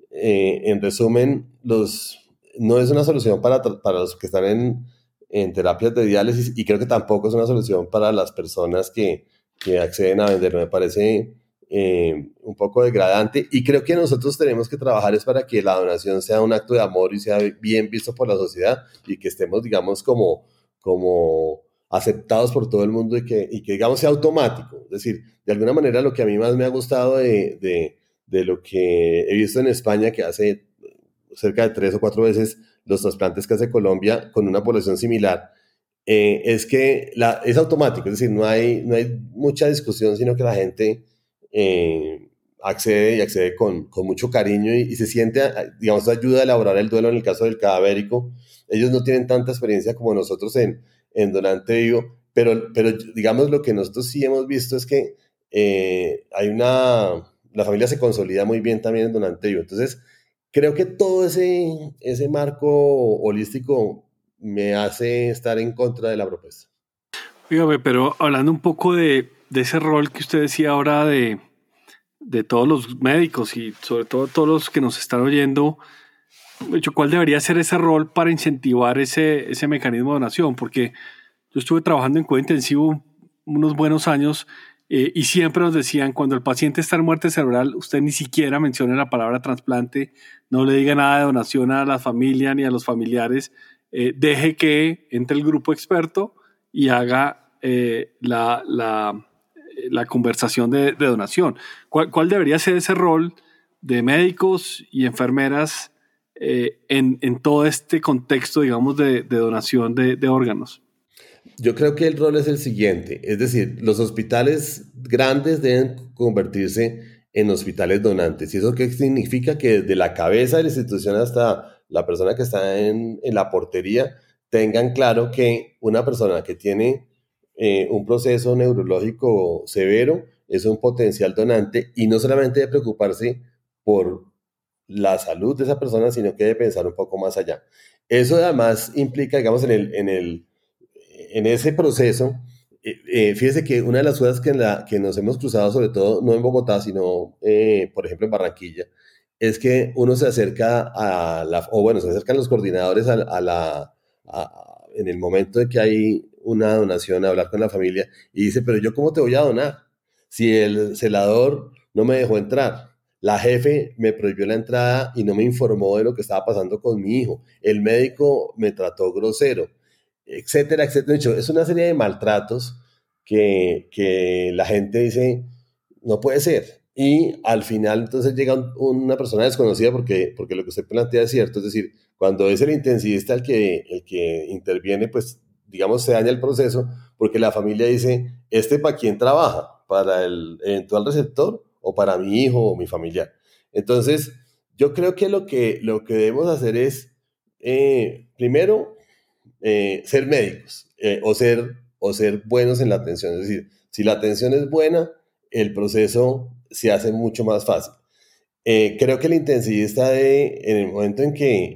eh, 0.10 0.62
en 0.68 0.82
resumen, 0.82 1.50
los, 1.64 2.18
no 2.58 2.80
es 2.80 2.92
una 2.92 3.04
solución 3.04 3.42
para, 3.42 3.62
para 3.62 4.00
los 4.00 4.16
que 4.16 4.28
están 4.28 4.46
en, 4.46 4.86
en 5.30 5.52
terapias 5.52 5.94
de 5.94 6.06
diálisis 6.06 6.54
y 6.56 6.64
creo 6.64 6.80
que 6.80 6.86
tampoco 6.86 7.28
es 7.28 7.34
una 7.34 7.48
solución 7.48 7.90
para 7.90 8.14
las 8.14 8.32
personas 8.32 8.90
que, 8.90 9.28
que 9.60 9.80
acceden 9.80 10.22
a 10.22 10.28
vender. 10.30 10.56
Me 10.56 10.68
parece 10.68 11.36
eh, 11.70 12.32
un 12.42 12.56
poco 12.56 12.84
degradante 12.84 13.48
y 13.52 13.64
creo 13.64 13.84
que 13.84 13.96
nosotros 13.96 14.38
tenemos 14.38 14.70
que 14.70 14.78
trabajar 14.78 15.16
es 15.16 15.26
para 15.26 15.48
que 15.48 15.62
la 15.62 15.76
donación 15.76 16.22
sea 16.22 16.42
un 16.42 16.54
acto 16.54 16.74
de 16.74 16.82
amor 16.82 17.14
y 17.14 17.20
sea 17.20 17.40
bien 17.60 17.90
visto 17.90 18.14
por 18.14 18.28
la 18.28 18.36
sociedad 18.36 18.84
y 19.08 19.18
que 19.18 19.28
estemos, 19.28 19.64
digamos, 19.64 20.04
como, 20.04 20.46
como 20.80 21.62
aceptados 21.90 22.52
por 22.52 22.70
todo 22.70 22.84
el 22.84 22.92
mundo 22.92 23.18
y 23.18 23.26
que, 23.26 23.48
y 23.52 23.64
que 23.64 23.74
digamos, 23.74 24.00
sea 24.00 24.10
automático. 24.10 24.84
Es 24.86 25.04
decir, 25.04 25.24
de 25.46 25.54
alguna 25.54 25.74
manera 25.74 26.02
lo 26.02 26.14
que 26.14 26.22
a 26.22 26.26
mí 26.26 26.38
más 26.38 26.56
me 26.56 26.66
ha 26.66 26.70
gustado 26.70 27.18
de, 27.18 27.58
de, 27.62 27.98
de 28.28 28.46
lo 28.46 28.62
que 28.62 29.22
he 29.22 29.34
visto 29.34 29.60
en 29.60 29.68
España, 29.68 30.12
que 30.12 30.24
hace 30.24 30.68
cerca 31.34 31.68
de 31.68 31.74
tres 31.74 31.96
o 31.96 32.00
cuatro 32.00 32.24
veces 32.24 32.58
los 32.86 33.02
trasplantes 33.02 33.48
que 33.48 33.56
hace 33.56 33.72
Colombia 33.72 34.32
con 34.32 34.48
una 34.48 34.64
población 34.64 34.98
similar, 34.98 35.52
eh, 36.06 36.44
es 36.46 36.66
que 36.66 37.12
la, 37.16 37.42
es 37.44 37.58
automático, 37.58 38.08
es 38.08 38.20
decir, 38.20 38.30
no 38.30 38.46
hay, 38.46 38.84
no 38.86 38.96
hay 38.96 39.20
mucha 39.32 39.68
discusión, 39.68 40.16
sino 40.18 40.36
que 40.36 40.44
la 40.44 40.54
gente 40.54 41.04
eh, 41.58 42.28
accede 42.62 43.16
y 43.16 43.22
accede 43.22 43.56
con, 43.56 43.86
con 43.86 44.06
mucho 44.06 44.30
cariño 44.30 44.74
y, 44.74 44.94
se 44.98 45.08
siente, 45.08 45.42
digamos, 45.80 46.10
ayuda 46.10 46.42
a 46.42 46.44
elaborar 46.44 46.78
el 46.78 46.90
duelo 46.90 47.08
en 47.08 47.16
el 47.16 47.24
caso 47.24 47.46
del 47.46 47.58
cadavérico. 47.58 48.30
Ellos 48.68 48.92
no 48.92 49.04
tienen 49.04 49.26
tanta 49.26 49.52
experiencia 49.52 49.96
como 49.96 50.14
nosotros 50.14 50.54
en, 50.58 50.82
en 51.14 51.32
donante 51.32 51.82
vivo, 51.82 52.18
pero, 52.34 52.74
pero 52.74 52.92
digamos 53.16 53.50
lo 53.50 53.62
que 53.62 53.74
nosotros 53.74 54.08
sí 54.08 54.26
hemos 54.26 54.48
visto 54.48 54.76
es 54.76 54.86
que 54.86 55.16
eh, 55.50 56.28
hay 56.34 56.50
una, 56.50 57.24
la 57.54 57.64
familia 57.64 57.88
se 57.88 58.00
consolida 58.00 58.44
muy 58.44 58.60
bien 58.60 58.82
también 58.82 59.06
en 59.06 59.14
donante 59.14 59.48
vivo. 59.48 59.62
Entonces, 59.62 60.02
creo 60.52 60.74
que 60.74 60.84
todo 60.84 61.26
ese, 61.26 61.70
ese 62.02 62.28
marco 62.28 63.16
holístico 63.22 64.04
me 64.40 64.76
hace 64.76 65.30
estar 65.30 65.58
en 65.58 65.72
contra 65.72 66.10
de 66.10 66.18
la 66.18 66.28
propuesta. 66.28 66.70
Fíjame, 67.48 67.80
pero 67.80 68.14
hablando 68.20 68.52
un 68.52 68.60
poco 68.60 68.94
de, 68.94 69.30
de 69.50 69.62
ese 69.62 69.80
rol 69.80 70.12
que 70.12 70.20
usted 70.20 70.42
decía 70.42 70.72
ahora 70.72 71.06
de, 71.06 71.40
de 72.26 72.44
todos 72.44 72.68
los 72.68 73.00
médicos 73.00 73.56
y 73.56 73.74
sobre 73.82 74.06
todo 74.06 74.28
todos 74.28 74.48
los 74.48 74.70
que 74.70 74.82
nos 74.82 74.98
están 74.98 75.22
oyendo, 75.22 75.78
¿cuál 76.94 77.12
debería 77.12 77.40
ser 77.40 77.58
ese 77.58 77.78
rol 77.78 78.12
para 78.12 78.32
incentivar 78.32 78.98
ese, 78.98 79.52
ese 79.52 79.68
mecanismo 79.68 80.12
de 80.12 80.16
donación? 80.16 80.56
Porque 80.56 80.94
yo 81.52 81.60
estuve 81.60 81.82
trabajando 81.82 82.20
en 82.20 82.26
cuidado 82.26 82.42
intensivo 82.42 83.06
unos 83.46 83.76
buenos 83.76 84.08
años 84.08 84.48
eh, 84.90 85.12
y 85.16 85.24
siempre 85.24 85.64
nos 85.64 85.74
decían, 85.74 86.14
cuando 86.14 86.36
el 86.36 86.42
paciente 86.44 86.82
está 86.82 86.96
en 86.96 87.06
muerte 87.06 87.30
cerebral, 87.30 87.76
usted 87.76 88.02
ni 88.02 88.12
siquiera 88.12 88.60
mencione 88.60 88.96
la 88.96 89.10
palabra 89.10 89.42
trasplante, 89.42 90.14
no 90.50 90.66
le 90.66 90.74
diga 90.74 90.96
nada 90.96 91.20
de 91.20 91.26
donación 91.26 91.72
a 91.72 91.86
la 91.86 92.00
familia 92.00 92.54
ni 92.54 92.64
a 92.66 92.72
los 92.72 92.86
familiares, 92.86 93.52
eh, 93.92 94.14
deje 94.16 94.56
que 94.56 95.08
entre 95.12 95.38
el 95.38 95.44
grupo 95.44 95.74
experto 95.74 96.36
y 96.72 96.90
haga 96.90 97.52
eh, 97.62 98.16
la, 98.20 98.64
la, 99.90 100.06
conversación 100.06 100.70
de, 100.72 100.94
donación. 100.94 101.56
¿Cuál, 101.90 102.12
¿Cuál, 102.12 102.30
debería 102.30 102.60
ser 102.60 102.78
ese 102.78 102.94
rol 102.94 103.34
de 103.82 104.02
médicos 104.02 104.86
y 104.92 105.06
enfermeras 105.06 105.92
en, 106.36 107.18
en, 107.22 107.40
todo 107.40 107.66
este 107.66 108.02
contexto, 108.02 108.62
digamos, 108.62 108.98
de, 108.98 109.24
donación 109.24 109.96
de, 109.96 110.28
órganos? 110.28 110.82
Yo 111.58 111.76
creo 111.76 111.96
que 111.96 112.08
el 112.08 112.18
rol 112.18 112.36
es 112.36 112.48
el 112.48 112.58
siguiente, 112.58 113.22
es 113.24 113.40
decir, 113.40 113.78
los 113.82 114.00
hospitales 114.00 114.92
grandes 114.96 115.62
deben 115.62 116.12
convertirse 116.14 117.28
en 117.32 117.50
hospitales 117.50 118.02
donantes. 118.02 118.54
¿Y 118.54 118.58
eso 118.58 118.74
qué 118.74 118.90
significa? 118.92 119.58
Que 119.58 119.82
desde 119.82 119.96
la 119.96 120.14
cabeza 120.14 120.58
de 120.58 120.64
la 120.64 120.70
institución 120.70 121.16
hasta 121.16 121.82
la 121.88 122.06
persona 122.06 122.36
que 122.36 122.44
está 122.44 122.80
en 122.80 123.20
la 123.24 123.50
portería 123.50 124.18
tengan 124.50 124.94
claro 124.94 125.32
que 125.32 125.78
una 125.82 126.06
persona 126.06 126.44
que 126.44 126.56
tiene 126.56 127.08
eh, 127.58 127.88
un 127.92 128.06
proceso 128.06 128.56
neurológico 128.56 129.64
severo 129.66 130.26
es 130.48 130.66
un 130.66 130.78
potencial 130.78 131.34
donante 131.34 131.92
y 131.96 132.08
no 132.08 132.20
solamente 132.20 132.60
debe 132.60 132.72
preocuparse 132.72 133.42
por 133.84 134.26
la 134.88 135.18
salud 135.18 135.58
de 135.58 135.64
esa 135.64 135.80
persona, 135.80 136.12
sino 136.12 136.36
que 136.36 136.44
debe 136.44 136.56
pensar 136.56 136.86
un 136.86 136.96
poco 136.96 137.18
más 137.18 137.38
allá. 137.38 137.64
Eso 138.08 138.36
además 138.36 138.92
implica, 138.96 139.38
digamos, 139.38 139.64
en 139.64 139.72
el, 139.72 139.96
en 139.96 140.10
el 140.10 140.46
en 141.36 141.46
ese 141.48 141.74
proceso, 141.74 142.36
eh, 142.84 142.96
eh, 143.12 143.36
fíjese 143.36 143.64
que 143.64 143.82
una 143.82 144.00
de 144.00 144.04
las 144.04 144.20
cosas 144.20 144.42
que, 144.42 144.54
la, 144.54 144.86
que 144.88 145.00
nos 145.00 145.18
hemos 145.18 145.38
cruzado, 145.38 145.72
sobre 145.72 145.90
todo 145.90 146.22
no 146.22 146.34
en 146.34 146.42
Bogotá, 146.42 146.82
sino, 146.82 147.38
eh, 147.42 147.92
por 147.94 148.06
ejemplo, 148.06 148.26
en 148.26 148.32
Barranquilla, 148.32 148.86
es 149.40 149.60
que 149.60 149.92
uno 149.96 150.16
se 150.16 150.28
acerca 150.28 150.92
a 150.96 151.44
la, 151.46 151.68
o 151.72 151.82
bueno, 151.82 152.00
se 152.00 152.10
acercan 152.10 152.38
los 152.38 152.48
coordinadores 152.48 153.08
a, 153.08 153.42
la, 153.42 153.94
en 154.96 155.08
el 155.08 155.18
momento 155.18 155.60
de 155.60 155.68
que 155.68 155.80
hay 155.80 156.26
una 156.46 156.76
donación, 156.76 157.26
a 157.26 157.30
hablar 157.30 157.50
con 157.50 157.60
la 157.60 157.70
familia, 157.70 158.08
y 158.34 158.46
dice, 158.46 158.62
pero 158.62 158.78
yo 158.78 158.94
cómo 158.94 159.12
te 159.12 159.22
voy 159.22 159.36
a 159.36 159.42
donar 159.42 159.80
si 160.30 160.56
el 160.56 160.96
celador 160.96 161.72
no 161.94 162.06
me 162.06 162.18
dejó 162.18 162.38
entrar. 162.38 162.96
La 163.22 163.40
jefe 163.40 163.96
me 163.98 164.14
prohibió 164.14 164.46
la 164.46 164.54
entrada 164.54 165.12
y 165.16 165.24
no 165.24 165.36
me 165.36 165.44
informó 165.44 165.98
de 165.98 166.04
lo 166.06 166.14
que 166.14 166.22
estaba 166.22 166.46
pasando 166.46 166.80
con 166.82 167.02
mi 167.02 167.20
hijo. 167.22 167.44
El 167.62 167.82
médico 167.82 168.54
me 168.58 168.72
trató 168.72 169.12
grosero 169.14 169.70
etcétera, 170.26 170.84
etcétera. 170.84 171.18
es 171.38 171.50
una 171.50 171.66
serie 171.66 171.86
de 171.86 171.94
maltratos 171.94 172.76
que, 173.24 173.88
que, 173.92 174.52
la 174.54 174.66
gente 174.66 175.00
dice, 175.00 175.46
no 176.02 176.20
puede 176.20 176.40
ser. 176.40 176.82
Y 176.96 177.36
al 177.44 177.64
final 177.64 178.02
entonces 178.02 178.36
llega 178.36 178.74
una 178.78 179.18
persona 179.18 179.44
desconocida 179.44 179.92
porque, 179.92 180.34
porque 180.36 180.56
lo 180.56 180.64
que 180.64 180.70
usted 180.70 180.88
plantea 180.88 181.24
es 181.24 181.32
cierto, 181.32 181.60
es 181.60 181.66
decir, 181.66 181.94
cuando 182.18 182.50
es 182.50 182.62
el 182.62 182.72
intensivista 182.72 183.34
el 183.34 183.44
que, 183.44 183.84
el 183.90 184.06
que 184.06 184.46
interviene, 184.50 185.08
pues 185.10 185.42
digamos 185.68 186.04
se 186.04 186.14
daña 186.14 186.30
el 186.30 186.40
proceso 186.40 186.88
porque 187.18 187.40
la 187.40 187.52
familia 187.52 187.88
dice, 187.88 188.32
¿este 188.50 188.80
para 188.80 188.98
quién 188.98 189.18
trabaja? 189.18 189.84
¿Para 189.88 190.26
el 190.26 190.58
eventual 190.64 191.06
receptor 191.06 191.64
o 191.82 191.96
para 191.96 192.18
mi 192.18 192.44
hijo 192.44 192.72
o 192.72 192.76
mi 192.76 192.88
familiar? 192.88 193.32
Entonces, 193.72 194.34
yo 194.78 194.94
creo 194.94 195.16
que 195.16 195.30
lo 195.30 195.46
que, 195.46 195.80
lo 195.82 196.04
que 196.04 196.14
debemos 196.16 196.48
hacer 196.48 196.76
es, 196.76 197.12
eh, 197.60 198.28
primero, 198.38 198.98
eh, 199.62 200.04
ser 200.06 200.28
médicos 200.28 200.88
eh, 200.98 201.22
o, 201.24 201.34
ser, 201.34 201.78
o 202.00 202.14
ser 202.14 202.44
buenos 202.46 202.82
en 202.82 202.90
la 202.90 202.96
atención. 202.96 203.34
Es 203.34 203.48
decir, 203.48 203.70
si 203.90 204.04
la 204.04 204.14
atención 204.14 204.54
es 204.54 204.70
buena, 204.70 205.12
el 205.52 205.74
proceso 205.74 206.50
se 206.70 206.92
hace 206.92 207.12
mucho 207.12 207.46
más 207.46 207.66
fácil. 207.66 207.94
Creo 208.64 209.20
que 209.20 209.28
el 209.28 209.36
intensivista 209.36 210.10
de, 210.10 210.60
en 210.64 210.78
el 210.78 210.92
momento 210.92 211.22
en 211.22 211.36
que 211.36 211.76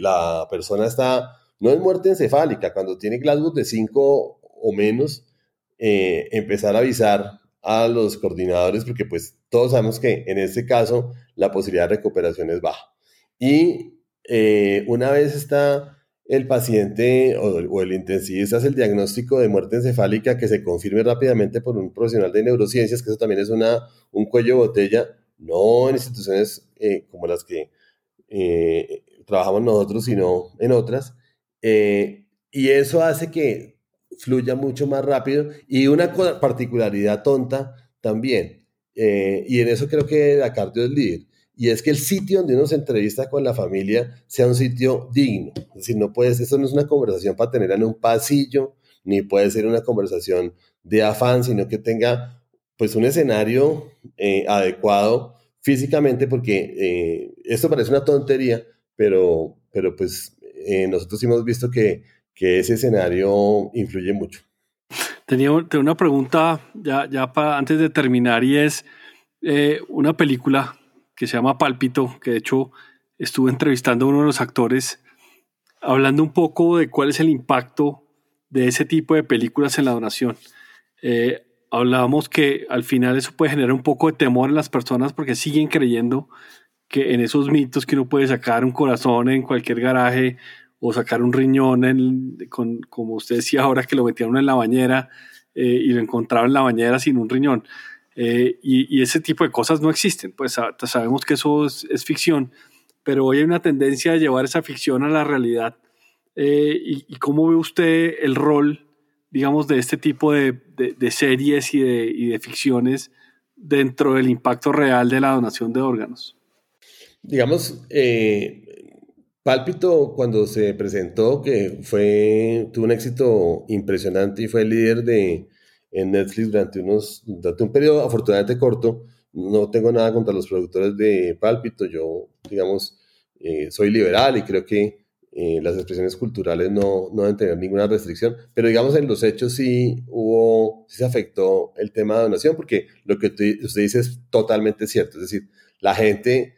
la 0.00 0.48
persona 0.50 0.86
está, 0.86 1.39
no 1.60 1.70
en 1.70 1.80
muerte 1.80 2.08
encefálica, 2.08 2.72
cuando 2.74 2.98
tiene 2.98 3.18
Glasgow 3.18 3.52
de 3.52 3.64
5 3.64 4.40
o 4.42 4.72
menos, 4.72 5.26
empezar 5.78 6.76
a 6.76 6.80
avisar 6.80 7.40
a 7.62 7.88
los 7.88 8.16
coordinadores, 8.18 8.84
porque 8.84 9.04
pues 9.04 9.36
todos 9.48 9.72
sabemos 9.72 10.00
que 10.00 10.24
en 10.26 10.38
este 10.38 10.66
caso 10.66 11.12
la 11.34 11.50
posibilidad 11.50 11.88
de 11.88 11.96
recuperación 11.96 12.50
es 12.50 12.60
baja. 12.60 12.92
Y 13.38 14.00
eh, 14.24 14.84
una 14.86 15.10
vez 15.10 15.34
está 15.34 15.96
el 16.26 16.46
paciente 16.46 17.36
o, 17.36 17.80
el 17.80 17.92
intensivista 17.92 18.58
hace 18.58 18.68
el 18.68 18.76
diagnóstico 18.76 19.40
de 19.40 19.48
muerte 19.48 19.76
encefálica 19.76 20.38
que 20.38 20.46
se 20.46 20.62
confirme 20.62 21.02
rápidamente 21.02 21.60
por 21.60 21.76
un 21.76 21.92
profesional 21.92 22.32
de 22.32 22.44
neurociencias, 22.44 23.02
que 23.02 23.10
eso 23.10 23.18
también 23.18 23.40
es 23.40 23.50
una, 23.50 23.88
un 24.12 24.26
cuello 24.26 24.54
de 24.54 24.66
botella, 24.66 25.08
no 25.38 25.88
en 25.88 25.96
instituciones 25.96 26.70
eh, 26.76 27.06
como 27.10 27.26
las 27.26 27.44
que 27.44 27.70
eh, 28.28 29.02
trabajamos 29.26 29.62
nosotros, 29.62 30.04
sino 30.04 30.52
en 30.60 30.72
otras. 30.72 31.14
Y 31.62 32.68
eso 32.68 33.02
hace 33.02 33.30
que 33.30 33.78
fluya 34.18 34.54
mucho 34.54 34.86
más 34.86 35.04
rápido 35.04 35.50
y 35.68 35.86
una 35.86 36.12
particularidad 36.40 37.22
tonta 37.22 37.74
también. 38.00 38.66
y 38.94 39.60
en 39.60 39.68
eso 39.68 39.88
creo 39.88 40.06
que 40.06 40.36
la 40.36 40.52
cardio 40.52 40.84
es 40.84 40.90
líder 40.90 41.30
y 41.60 41.68
es 41.68 41.82
que 41.82 41.90
el 41.90 41.98
sitio 41.98 42.38
donde 42.38 42.56
uno 42.56 42.66
se 42.66 42.74
entrevista 42.74 43.28
con 43.28 43.44
la 43.44 43.52
familia 43.52 44.14
sea 44.26 44.46
un 44.46 44.54
sitio 44.54 45.10
digno. 45.12 45.52
Es 45.56 45.74
decir, 45.74 45.96
no 45.98 46.10
puedes, 46.10 46.40
esto 46.40 46.56
no 46.56 46.64
es 46.64 46.72
una 46.72 46.86
conversación 46.86 47.36
para 47.36 47.50
tener 47.50 47.70
en 47.72 47.84
un 47.84 48.00
pasillo, 48.00 48.76
ni 49.04 49.20
puede 49.20 49.50
ser 49.50 49.66
una 49.66 49.82
conversación 49.82 50.54
de 50.84 51.02
afán, 51.02 51.44
sino 51.44 51.68
que 51.68 51.76
tenga 51.76 52.42
pues 52.78 52.94
un 52.94 53.04
escenario 53.04 53.92
eh, 54.16 54.46
adecuado 54.48 55.34
físicamente, 55.60 56.26
porque 56.26 56.74
eh, 56.78 57.34
esto 57.44 57.68
parece 57.68 57.90
una 57.90 58.06
tontería, 58.06 58.64
pero, 58.96 59.58
pero 59.70 59.94
pues 59.94 60.38
eh, 60.66 60.88
nosotros 60.88 61.22
hemos 61.22 61.44
visto 61.44 61.70
que, 61.70 62.02
que, 62.34 62.60
ese 62.60 62.74
escenario 62.74 63.70
influye 63.74 64.12
mucho. 64.12 64.40
Tenía, 65.26 65.52
una 65.52 65.96
pregunta 65.96 66.60
ya, 66.74 67.08
ya 67.08 67.32
para, 67.32 67.58
antes 67.58 67.78
de 67.78 67.90
terminar 67.90 68.42
y 68.44 68.56
es 68.56 68.84
una 69.88 70.16
película 70.16 70.76
que 71.16 71.26
se 71.26 71.36
llama 71.36 71.58
Pálpito, 71.58 72.18
que 72.20 72.30
de 72.30 72.38
hecho 72.38 72.72
estuve 73.18 73.50
entrevistando 73.50 74.06
a 74.06 74.08
uno 74.08 74.20
de 74.20 74.26
los 74.26 74.40
actores, 74.40 75.02
hablando 75.82 76.22
un 76.22 76.32
poco 76.32 76.78
de 76.78 76.88
cuál 76.88 77.10
es 77.10 77.20
el 77.20 77.28
impacto 77.28 78.02
de 78.48 78.68
ese 78.68 78.86
tipo 78.86 79.14
de 79.14 79.22
películas 79.22 79.78
en 79.78 79.84
la 79.84 79.92
donación. 79.92 80.38
Eh, 81.02 81.46
hablábamos 81.70 82.30
que 82.30 82.66
al 82.70 82.84
final 82.84 83.18
eso 83.18 83.32
puede 83.36 83.50
generar 83.50 83.72
un 83.72 83.82
poco 83.82 84.10
de 84.10 84.16
temor 84.16 84.48
en 84.48 84.56
las 84.56 84.70
personas 84.70 85.12
porque 85.12 85.34
siguen 85.34 85.68
creyendo 85.68 86.28
que 86.90 87.14
en 87.14 87.20
esos 87.20 87.48
mitos 87.50 87.86
que 87.86 87.94
uno 87.94 88.08
puede 88.08 88.26
sacar 88.26 88.64
un 88.64 88.72
corazón 88.72 89.30
en 89.30 89.42
cualquier 89.42 89.80
garaje 89.80 90.36
o 90.80 90.92
sacar 90.92 91.22
un 91.22 91.32
riñón, 91.32 91.84
en, 91.84 92.36
con, 92.48 92.80
como 92.80 93.14
usted 93.14 93.36
decía 93.36 93.62
ahora 93.62 93.84
que 93.84 93.94
lo 93.94 94.04
metieron 94.04 94.36
en 94.36 94.44
la 94.44 94.54
bañera 94.54 95.08
eh, 95.54 95.80
y 95.84 95.92
lo 95.92 96.00
encontraron 96.00 96.48
en 96.48 96.54
la 96.54 96.62
bañera 96.62 96.98
sin 96.98 97.16
un 97.16 97.28
riñón. 97.28 97.62
Eh, 98.16 98.58
y, 98.60 99.00
ese 99.00 99.20
tipo 99.20 99.44
de 99.44 99.52
cosas 99.52 99.80
no 99.80 99.88
existen, 99.88 100.32
pues 100.32 100.58
sabemos 100.84 101.24
que 101.24 101.34
eso 101.34 101.64
es, 101.64 102.04
ficción, 102.04 102.50
pero 103.04 103.24
hoy 103.24 103.38
hay 103.38 103.44
una 103.44 103.62
tendencia 103.62 104.12
de 104.12 104.18
llevar 104.18 104.44
esa 104.44 104.62
ficción 104.62 105.04
a 105.04 105.08
la 105.08 105.22
realidad. 105.22 105.76
Eh, 106.34 106.76
y, 107.06 107.16
cómo 107.16 107.48
ve 107.48 107.54
usted 107.54 108.14
el 108.20 108.34
rol, 108.34 108.84
digamos, 109.30 109.68
de 109.68 109.78
este 109.78 109.96
tipo 109.96 110.32
de, 110.32 110.60
series 111.10 111.72
y 111.72 112.26
de 112.26 112.40
ficciones 112.40 113.12
dentro 113.54 114.14
del 114.14 114.28
impacto 114.28 114.72
real 114.72 115.08
de 115.08 115.20
la 115.20 115.32
donación 115.34 115.72
de 115.72 115.82
órganos? 115.82 116.39
Digamos, 117.22 117.82
eh, 117.90 118.64
Pálpito 119.42 120.12
cuando 120.14 120.46
se 120.46 120.74
presentó, 120.74 121.40
que 121.42 121.80
fue, 121.82 122.68
tuvo 122.72 122.84
un 122.84 122.92
éxito 122.92 123.64
impresionante 123.68 124.42
y 124.42 124.48
fue 124.48 124.62
el 124.62 124.70
líder 124.70 125.02
de, 125.04 125.48
en 125.90 126.10
Netflix 126.12 126.50
durante, 126.50 126.80
unos, 126.80 127.22
durante 127.26 127.62
un 127.62 127.72
periodo 127.72 128.04
afortunadamente 128.04 128.58
corto. 128.58 129.04
No 129.32 129.70
tengo 129.70 129.92
nada 129.92 130.12
contra 130.12 130.34
los 130.34 130.48
productores 130.48 130.96
de 130.96 131.36
Pálpito, 131.40 131.86
yo, 131.86 132.28
digamos, 132.48 132.98
eh, 133.38 133.70
soy 133.70 133.90
liberal 133.90 134.36
y 134.36 134.42
creo 134.42 134.64
que 134.64 135.00
eh, 135.32 135.60
las 135.62 135.76
expresiones 135.76 136.16
culturales 136.16 136.70
no, 136.72 137.08
no, 137.12 137.22
deben 137.22 137.36
tener 137.36 137.56
ninguna 137.56 137.86
restricción, 137.86 138.36
pero 138.52 138.66
digamos 138.66 138.96
en 138.96 139.06
los 139.06 139.22
hechos 139.22 139.54
sí 139.54 140.02
hubo, 140.08 140.84
sí 140.88 140.98
se 140.98 141.04
afectó 141.04 141.72
el 141.76 141.92
tema 141.92 142.16
de 142.16 142.22
donación, 142.24 142.56
porque 142.56 142.88
lo 143.04 143.16
que 143.18 143.28
usted 143.28 143.82
dice 143.82 144.00
es 144.00 144.18
totalmente 144.30 144.88
cierto, 144.88 145.18
es 145.18 145.30
decir, 145.30 145.48
la 145.78 145.94
gente, 145.94 146.54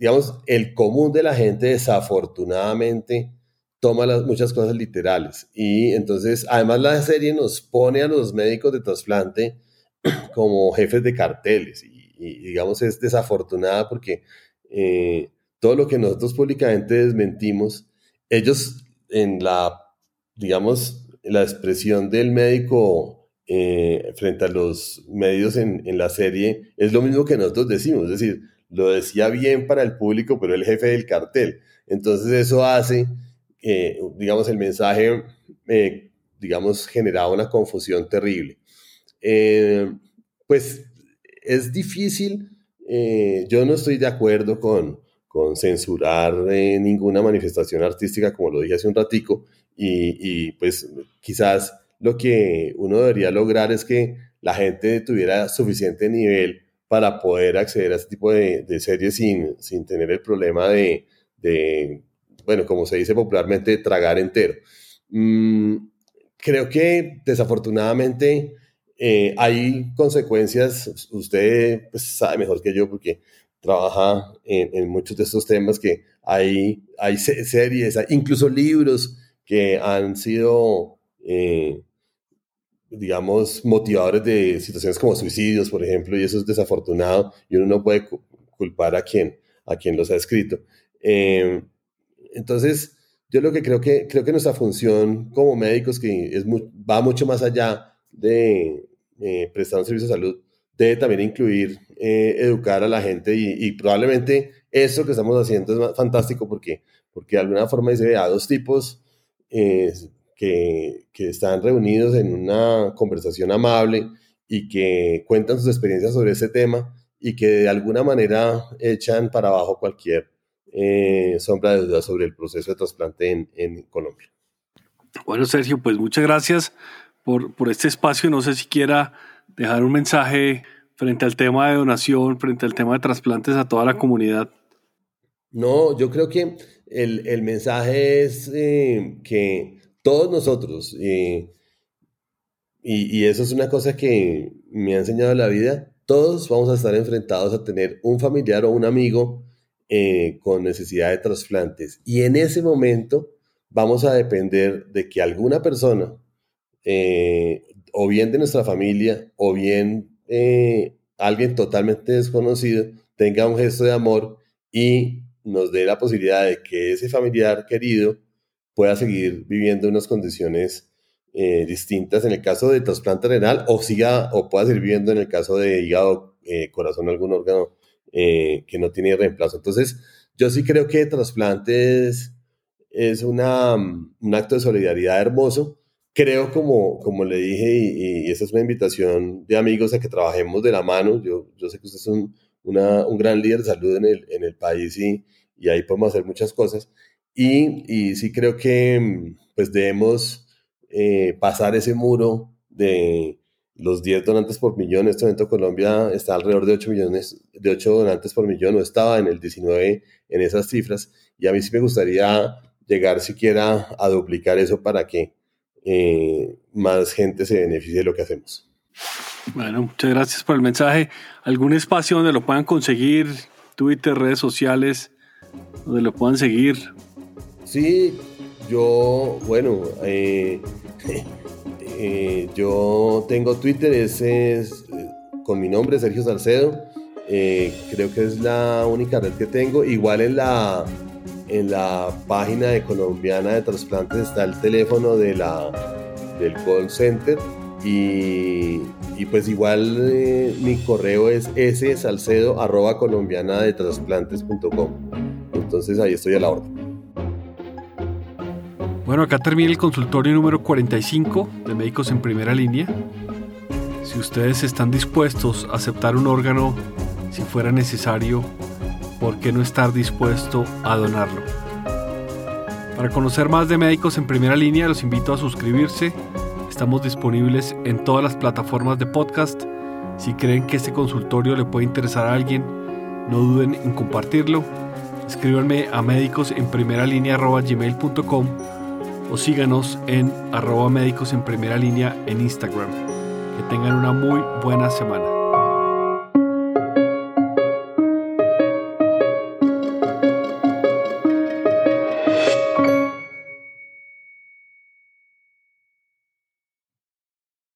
digamos, 0.00 0.34
el 0.46 0.74
común 0.74 1.12
de 1.12 1.22
la 1.22 1.34
gente 1.34 1.66
desafortunadamente 1.66 3.32
toma 3.78 4.06
muchas 4.22 4.52
cosas 4.52 4.74
literales. 4.74 5.48
Y 5.54 5.92
entonces, 5.92 6.44
además 6.50 6.80
la 6.80 7.00
serie 7.02 7.32
nos 7.32 7.60
pone 7.60 8.02
a 8.02 8.08
los 8.08 8.34
médicos 8.34 8.72
de 8.72 8.80
trasplante 8.80 9.60
como 10.34 10.72
jefes 10.72 11.04
de 11.04 11.14
carteles. 11.14 11.84
Y, 11.84 12.38
digamos, 12.40 12.82
es 12.82 12.98
desafortunada 12.98 13.88
porque 13.88 14.24
eh, 14.70 15.30
todo 15.60 15.76
lo 15.76 15.86
que 15.86 15.98
nosotros 15.98 16.34
públicamente 16.34 17.06
desmentimos, 17.06 17.86
ellos 18.28 18.84
en 19.10 19.44
la 19.44 19.78
digamos, 20.40 21.06
la 21.22 21.42
expresión 21.42 22.08
del 22.08 22.32
médico 22.32 23.30
eh, 23.46 24.12
frente 24.16 24.46
a 24.46 24.48
los 24.48 25.04
medios 25.08 25.56
en, 25.56 25.82
en, 25.86 25.98
la 25.98 26.08
serie 26.08 26.72
es 26.78 26.92
lo 26.92 27.02
mismo 27.02 27.24
que 27.24 27.36
nosotros 27.36 27.68
decimos, 27.68 28.04
es 28.04 28.20
decir, 28.20 28.42
lo 28.70 28.90
decía 28.90 29.28
bien 29.28 29.66
para 29.66 29.82
el 29.82 29.96
público, 29.96 30.38
pero 30.40 30.54
el 30.54 30.64
jefe 30.64 30.86
del 30.86 31.06
cartel. 31.06 31.60
Entonces 31.86 32.32
eso 32.32 32.64
hace, 32.64 33.06
eh, 33.62 34.00
digamos, 34.16 34.48
el 34.48 34.56
mensaje, 34.56 35.24
eh, 35.68 36.10
digamos, 36.38 36.86
generaba 36.86 37.32
una 37.32 37.48
confusión 37.48 38.08
terrible. 38.08 38.58
pues 40.46 40.84
es 41.42 41.72
difícil, 41.72 42.50
yo 43.48 43.64
no 43.64 43.74
estoy 43.74 43.98
de 43.98 44.06
acuerdo 44.06 44.58
con, 44.58 45.00
con 45.28 45.56
censurar 45.56 46.34
ninguna 46.34 47.22
manifestación 47.22 47.82
artística, 47.82 48.32
como 48.32 48.50
lo 48.50 48.60
dije 48.60 48.74
hace 48.74 48.88
un 48.88 48.94
ratico, 48.94 49.44
y, 49.82 50.52
pues 50.52 50.88
quizás 51.20 51.72
lo 52.00 52.16
que 52.16 52.74
uno 52.76 52.98
debería 53.00 53.30
lograr 53.30 53.72
es 53.72 53.84
que 53.84 54.16
la 54.40 54.54
gente 54.54 55.00
tuviera 55.00 55.48
suficiente 55.48 56.08
nivel 56.08 56.62
para 56.90 57.20
poder 57.20 57.56
acceder 57.56 57.92
a 57.92 57.94
este 57.94 58.08
tipo 58.08 58.32
de, 58.32 58.80
series 58.80 59.14
sin, 59.14 59.54
sin, 59.60 59.86
tener 59.86 60.10
el 60.10 60.20
problema 60.20 60.68
de, 60.68 61.06
bueno, 62.44 62.66
como 62.66 62.84
se 62.84 62.96
dice 62.96 63.14
popularmente, 63.14 63.78
tragar 63.78 64.18
entero. 64.18 64.54
Mm, 65.08 65.76
creo 66.36 66.68
que 66.68 67.22
desafortunadamente 67.24 68.56
eh, 68.98 69.36
hay 69.38 69.94
consecuencias, 69.94 71.08
usted 71.12 71.88
pues, 71.92 72.02
sabe 72.02 72.38
mejor 72.38 72.60
que 72.60 72.74
yo 72.74 72.90
porque 72.90 73.20
trabaja 73.60 74.32
en, 74.42 74.88
muchos 74.88 75.16
de 75.16 75.22
estos 75.22 75.46
temas 75.46 75.78
que 75.78 76.02
hay, 76.24 76.82
hay 76.98 77.18
series, 77.18 78.00
incluso 78.08 78.48
libros 78.48 79.16
que 79.44 79.78
han 79.78 80.16
sido, 80.16 80.98
eh, 81.24 81.84
digamos, 82.90 83.64
motivadores 83.64 84.24
de 84.24 84.60
situaciones 84.60 84.98
como 84.98 85.14
suicidios, 85.14 85.70
por 85.70 85.84
ejemplo, 85.84 86.18
y 86.18 86.24
eso 86.24 86.38
es 86.38 86.46
desafortunado 86.46 87.32
y 87.48 87.56
uno 87.56 87.66
no 87.66 87.82
puede 87.82 88.08
culpar 88.56 88.96
a 88.96 89.02
quien, 89.02 89.38
a 89.64 89.76
quien 89.76 89.96
los 89.96 90.10
ha 90.10 90.16
escrito. 90.16 90.58
Eh, 91.00 91.62
entonces, 92.34 92.96
yo 93.30 93.40
lo 93.40 93.52
que 93.52 93.62
creo 93.62 93.80
que 93.80 94.06
creo 94.08 94.24
que 94.24 94.32
nuestra 94.32 94.54
función 94.54 95.30
como 95.30 95.54
médicos, 95.56 96.00
que 96.00 96.26
es 96.26 96.44
va 96.46 97.00
mucho 97.00 97.26
más 97.26 97.42
allá 97.42 97.94
de 98.10 98.88
eh, 99.20 99.50
prestar 99.54 99.78
un 99.78 99.86
servicio 99.86 100.08
de 100.08 100.14
salud, 100.14 100.40
debe 100.76 100.96
también 100.96 101.20
incluir 101.20 101.78
eh, 101.96 102.36
educar 102.38 102.82
a 102.82 102.88
la 102.88 103.02
gente 103.02 103.34
y, 103.36 103.72
probablemente 103.72 104.50
eso 104.70 105.04
que 105.04 105.10
estamos 105.10 105.36
haciendo 105.40 105.90
es 105.90 105.96
fantástico 105.96 106.48
porque, 106.48 106.82
porque 107.12 107.36
de 107.36 107.42
alguna 107.42 107.68
forma 107.68 107.90
dice, 107.90 108.16
a 108.16 108.26
dos 108.28 108.48
tipos 108.48 109.02
eh, 109.50 109.92
que, 110.40 111.04
que, 111.12 111.28
están 111.28 111.62
reunidos 111.62 112.14
en 112.14 112.32
una 112.32 112.94
conversación 112.94 113.52
amable 113.52 114.08
y 114.48 114.68
que 114.68 115.22
cuentan 115.28 115.58
sus 115.58 115.68
experiencias 115.68 116.14
sobre 116.14 116.30
ese 116.30 116.48
tema 116.48 116.96
y 117.18 117.36
que 117.36 117.46
de 117.46 117.68
alguna 117.68 118.02
manera 118.02 118.64
echan 118.78 119.30
para 119.30 119.48
abajo 119.48 119.78
cualquier 119.78 120.30
eh, 120.72 121.36
sombra 121.40 121.72
de 121.72 121.86
duda 121.86 122.00
sobre 122.00 122.24
el 122.24 122.34
proceso 122.34 122.70
de 122.70 122.76
trasplante 122.78 123.30
en, 123.30 123.50
en 123.54 123.82
Colombia. 123.82 124.32
Bueno, 125.26 125.44
Sergio, 125.44 125.76
pues 125.76 125.98
muchas 125.98 126.24
gracias 126.24 126.72
por, 127.22 127.54
por 127.54 127.68
este 127.68 127.88
espacio. 127.88 128.30
No 128.30 128.40
sé 128.40 128.54
si 128.54 128.64
quiera 128.64 129.12
dejar 129.46 129.84
un 129.84 129.92
mensaje 129.92 130.62
frente 130.94 131.26
al 131.26 131.36
tema 131.36 131.68
de 131.68 131.76
donación, 131.76 132.40
frente 132.40 132.64
al 132.64 132.72
tema 132.72 132.94
de 132.94 133.00
trasplantes 133.00 133.56
a 133.56 133.68
toda 133.68 133.84
la 133.84 133.98
comunidad? 133.98 134.48
No, 135.50 135.98
yo 135.98 136.08
creo 136.08 136.30
que 136.30 136.56
el, 136.86 137.28
el 137.28 137.42
mensaje 137.42 138.22
es 138.22 138.50
eh, 138.54 139.18
que 139.22 139.79
todos 140.02 140.30
nosotros, 140.30 140.96
eh, 141.00 141.50
y, 142.82 143.18
y, 143.18 143.24
eso 143.26 143.42
es 143.42 143.52
una 143.52 143.68
cosa 143.68 143.96
que 143.96 144.52
me 144.70 144.94
ha 144.94 145.00
enseñado 145.00 145.34
la 145.34 145.48
vida, 145.48 145.92
todos 146.06 146.48
vamos 146.48 146.70
a 146.70 146.74
estar 146.74 146.94
enfrentados 146.94 147.52
a 147.52 147.64
tener 147.64 148.00
un 148.02 148.18
familiar 148.18 148.64
o 148.64 148.70
un 148.70 148.84
amigo 148.84 149.44
eh, 149.88 150.38
con 150.42 150.64
necesidad 150.64 151.10
de 151.10 151.18
trasplantes. 151.18 152.00
Y 152.04 152.22
en 152.22 152.36
ese 152.36 152.62
momento 152.62 153.30
vamos 153.68 154.04
a 154.04 154.14
depender 154.14 154.86
de 154.86 155.08
que 155.08 155.20
alguna 155.20 155.62
persona, 155.62 156.16
o 157.92 158.08
bien 158.08 158.32
de 158.32 158.38
nuestra 158.38 158.64
familia, 158.64 159.30
o 159.36 159.52
bien 159.52 160.10
eh, 160.32 160.96
alguien 161.18 161.56
totalmente 161.56 162.12
desconocido 162.12 162.86
tenga 163.16 163.48
un 163.48 163.58
gesto 163.58 163.82
de 163.82 163.92
amor 163.92 164.38
y 164.70 165.24
nos 165.42 165.72
dé 165.72 165.84
la 165.84 165.98
posibilidad 165.98 166.46
de 166.46 166.62
que 166.62 166.92
ese 166.92 167.08
familiar 167.08 167.66
querido 167.66 168.16
pueda 168.80 168.96
seguir 168.96 169.44
viviendo 169.46 169.88
unas 169.88 170.08
condiciones 170.08 170.90
eh, 171.34 171.66
distintas 171.66 172.24
en 172.24 172.32
el 172.32 172.40
caso 172.40 172.70
de 172.70 172.80
trasplante 172.80 173.28
renal 173.28 173.66
o 173.68 173.82
siga 173.82 174.30
o 174.32 174.48
pueda 174.48 174.64
seguir 174.64 174.80
viviendo 174.80 175.12
en 175.12 175.18
el 175.18 175.28
caso 175.28 175.58
de 175.58 175.82
hígado, 175.82 176.38
eh, 176.44 176.70
corazón, 176.70 177.10
algún 177.10 177.34
órgano 177.34 177.76
que 178.10 178.78
no 178.80 178.90
tiene 178.90 179.14
reemplazo. 179.14 179.58
Entonces, 179.58 180.00
yo 180.36 180.50
sí 180.50 180.64
creo 180.64 180.88
que 180.88 181.06
trasplante 181.06 182.08
es, 182.08 182.32
es 182.90 183.22
una, 183.22 183.74
un 183.74 184.34
acto 184.34 184.56
de 184.56 184.60
solidaridad 184.60 185.20
hermoso 185.20 185.80
creo, 186.12 186.50
como, 186.50 186.98
como 187.00 187.24
le 187.24 187.36
dije, 187.36 187.78
y, 187.78 188.26
y, 188.26 188.30
esa 188.30 188.44
es 188.44 188.52
una 188.52 188.60
invitación 188.62 189.46
de 189.46 189.56
amigos 189.56 189.94
a 189.94 190.00
que 190.00 190.08
trabajemos 190.08 190.62
de 190.62 190.72
la 190.72 190.82
mano. 190.82 191.22
Yo, 191.22 191.48
yo 191.56 191.68
sé 191.68 191.78
que 191.78 191.86
usted 191.86 191.98
es 191.98 192.06
un, 192.06 192.34
una, 192.62 193.06
un 193.06 193.18
gran 193.18 193.40
líder 193.40 193.58
de 193.60 193.64
salud 193.64 193.96
en 193.96 194.04
el, 194.04 194.26
en 194.30 194.44
el 194.44 194.56
país 194.56 194.96
y, 194.98 195.24
y, 195.56 195.68
ahí 195.68 195.82
podemos 195.82 196.10
hacer 196.10 196.24
muchas 196.24 196.52
cosas. 196.52 196.88
Y, 197.42 198.16
sí 198.16 198.32
creo 198.32 198.58
que 198.58 199.34
pues 199.54 199.72
debemos 199.72 200.46
eh, 200.90 201.38
pasar 201.40 201.74
ese 201.74 201.94
muro 201.94 202.54
de 202.68 203.40
los 203.76 204.02
10 204.02 204.26
donantes 204.26 204.58
por 204.58 204.76
millón. 204.76 205.06
En 205.06 205.08
este 205.08 205.24
momento 205.24 205.48
Colombia 205.48 206.10
está 206.12 206.34
alrededor 206.34 206.66
de 206.66 206.74
8, 206.74 206.90
millones, 206.90 207.42
de 207.54 207.70
8 207.70 207.92
donantes 207.92 208.34
por 208.34 208.46
millón, 208.46 208.76
o 208.76 208.80
estaba 208.80 209.18
en 209.18 209.26
el 209.26 209.40
19 209.40 210.02
en 210.28 210.40
esas 210.42 210.68
cifras. 210.68 211.12
Y 211.38 211.46
a 211.46 211.52
mí 211.52 211.62
sí 211.62 211.70
me 211.72 211.80
gustaría 211.80 212.56
llegar 212.86 213.20
siquiera 213.20 213.88
a 213.98 214.08
duplicar 214.10 214.58
eso 214.58 214.82
para 214.82 215.06
que 215.06 215.32
eh, 215.86 216.58
más 216.74 217.12
gente 217.14 217.46
se 217.46 217.58
beneficie 217.58 218.00
de 218.00 218.04
lo 218.04 218.12
que 218.12 218.20
hacemos. 218.20 218.70
Bueno, 219.54 219.80
muchas 219.80 220.10
gracias 220.10 220.44
por 220.44 220.56
el 220.56 220.62
mensaje. 220.62 221.08
¿Algún 221.42 221.72
espacio 221.72 222.18
donde 222.18 222.34
lo 222.34 222.44
puedan 222.44 222.64
conseguir? 222.64 223.28
Twitter, 223.76 224.14
redes 224.14 224.38
sociales, 224.38 225.10
donde 225.86 226.02
lo 226.02 226.12
puedan 226.12 226.36
seguir. 226.36 226.76
Sí, 227.70 228.18
yo, 228.68 229.38
bueno, 229.46 229.82
eh, 230.02 230.60
eh, 231.98 232.48
yo 232.52 233.24
tengo 233.28 233.54
Twitter, 233.54 233.92
ese 233.92 234.54
es 234.54 234.84
con 235.44 235.60
mi 235.60 235.68
nombre, 235.68 236.00
Sergio 236.00 236.24
Salcedo. 236.24 236.76
creo 237.28 238.12
que 238.12 238.24
es 238.24 238.40
la 238.40 238.84
única 238.90 239.20
red 239.20 239.34
que 239.34 239.46
tengo. 239.46 239.84
Igual 239.84 240.20
en 240.20 240.34
la 240.34 240.84
en 241.46 241.70
la 241.70 242.10
página 242.26 242.68
de 242.68 242.82
colombiana 242.82 243.54
de 243.54 243.62
trasplantes 243.62 244.18
está 244.18 244.44
el 244.44 244.60
teléfono 244.60 245.16
de 245.16 245.34
la, 245.34 245.70
del 246.40 246.54
call 246.64 246.88
center 246.88 247.38
y, 247.84 248.80
y 249.16 249.26
pues 249.30 249.48
igual 249.48 250.08
eh, 250.12 250.54
mi 250.60 250.76
correo 250.78 251.28
es 251.28 251.50
ssalcedo 252.00 252.60
arroba 252.60 252.98
colombiana 252.98 253.62
de 253.62 253.72
trasplantes.com. 253.72 254.90
Entonces 255.52 256.00
ahí 256.00 256.14
estoy 256.14 256.34
a 256.34 256.40
la 256.40 256.50
orden. 256.50 256.79
Bueno, 259.10 259.24
acá 259.24 259.40
termina 259.40 259.68
el 259.68 259.76
consultorio 259.76 260.32
número 260.34 260.62
45 260.62 261.48
de 261.66 261.74
Médicos 261.74 262.12
en 262.12 262.20
Primera 262.20 262.54
Línea. 262.54 262.86
Si 264.04 264.16
ustedes 264.16 264.62
están 264.62 264.92
dispuestos 264.92 265.66
a 265.68 265.74
aceptar 265.74 266.14
un 266.14 266.28
órgano 266.28 266.76
si 267.32 267.42
fuera 267.42 267.72
necesario 267.72 268.44
¿por 269.18 269.40
qué 269.40 269.50
no 269.50 269.62
estar 269.62 269.92
dispuesto 269.92 270.64
a 270.84 270.94
donarlo? 270.94 271.42
Para 272.96 273.08
conocer 273.08 273.48
más 273.48 273.68
de 273.68 273.78
médicos 273.78 274.16
en 274.16 274.28
primera 274.28 274.54
línea, 274.54 274.86
los 274.86 275.02
invito 275.02 275.34
a 275.34 275.38
suscribirse. 275.38 276.12
Estamos 276.68 277.02
disponibles 277.02 277.74
en 277.84 278.04
todas 278.04 278.22
las 278.22 278.36
plataformas 278.36 278.96
de 279.00 279.06
podcast. 279.06 279.60
Si 280.18 280.34
creen 280.34 280.68
que 280.68 280.76
este 280.76 280.92
consultorio 280.92 281.56
le 281.56 281.64
puede 281.64 281.84
interesar 281.84 282.28
a 282.28 282.34
alguien, 282.34 282.64
no 283.28 283.38
duden 283.38 283.74
en 283.74 283.90
compartirlo. 283.90 284.62
Escríbanme 285.26 285.88
a 285.92 286.00
médicos 286.00 286.52
o 289.30 289.36
síganos 289.36 289.98
en 290.06 290.32
arroba 290.52 290.90
médicos 290.90 291.32
en 291.32 291.42
primera 291.42 291.76
línea 291.76 292.16
en 292.26 292.40
Instagram. 292.40 292.90
Que 293.56 293.62
tengan 293.68 293.94
una 293.94 294.12
muy 294.12 294.40
buena 294.62 294.90
semana. 294.90 295.29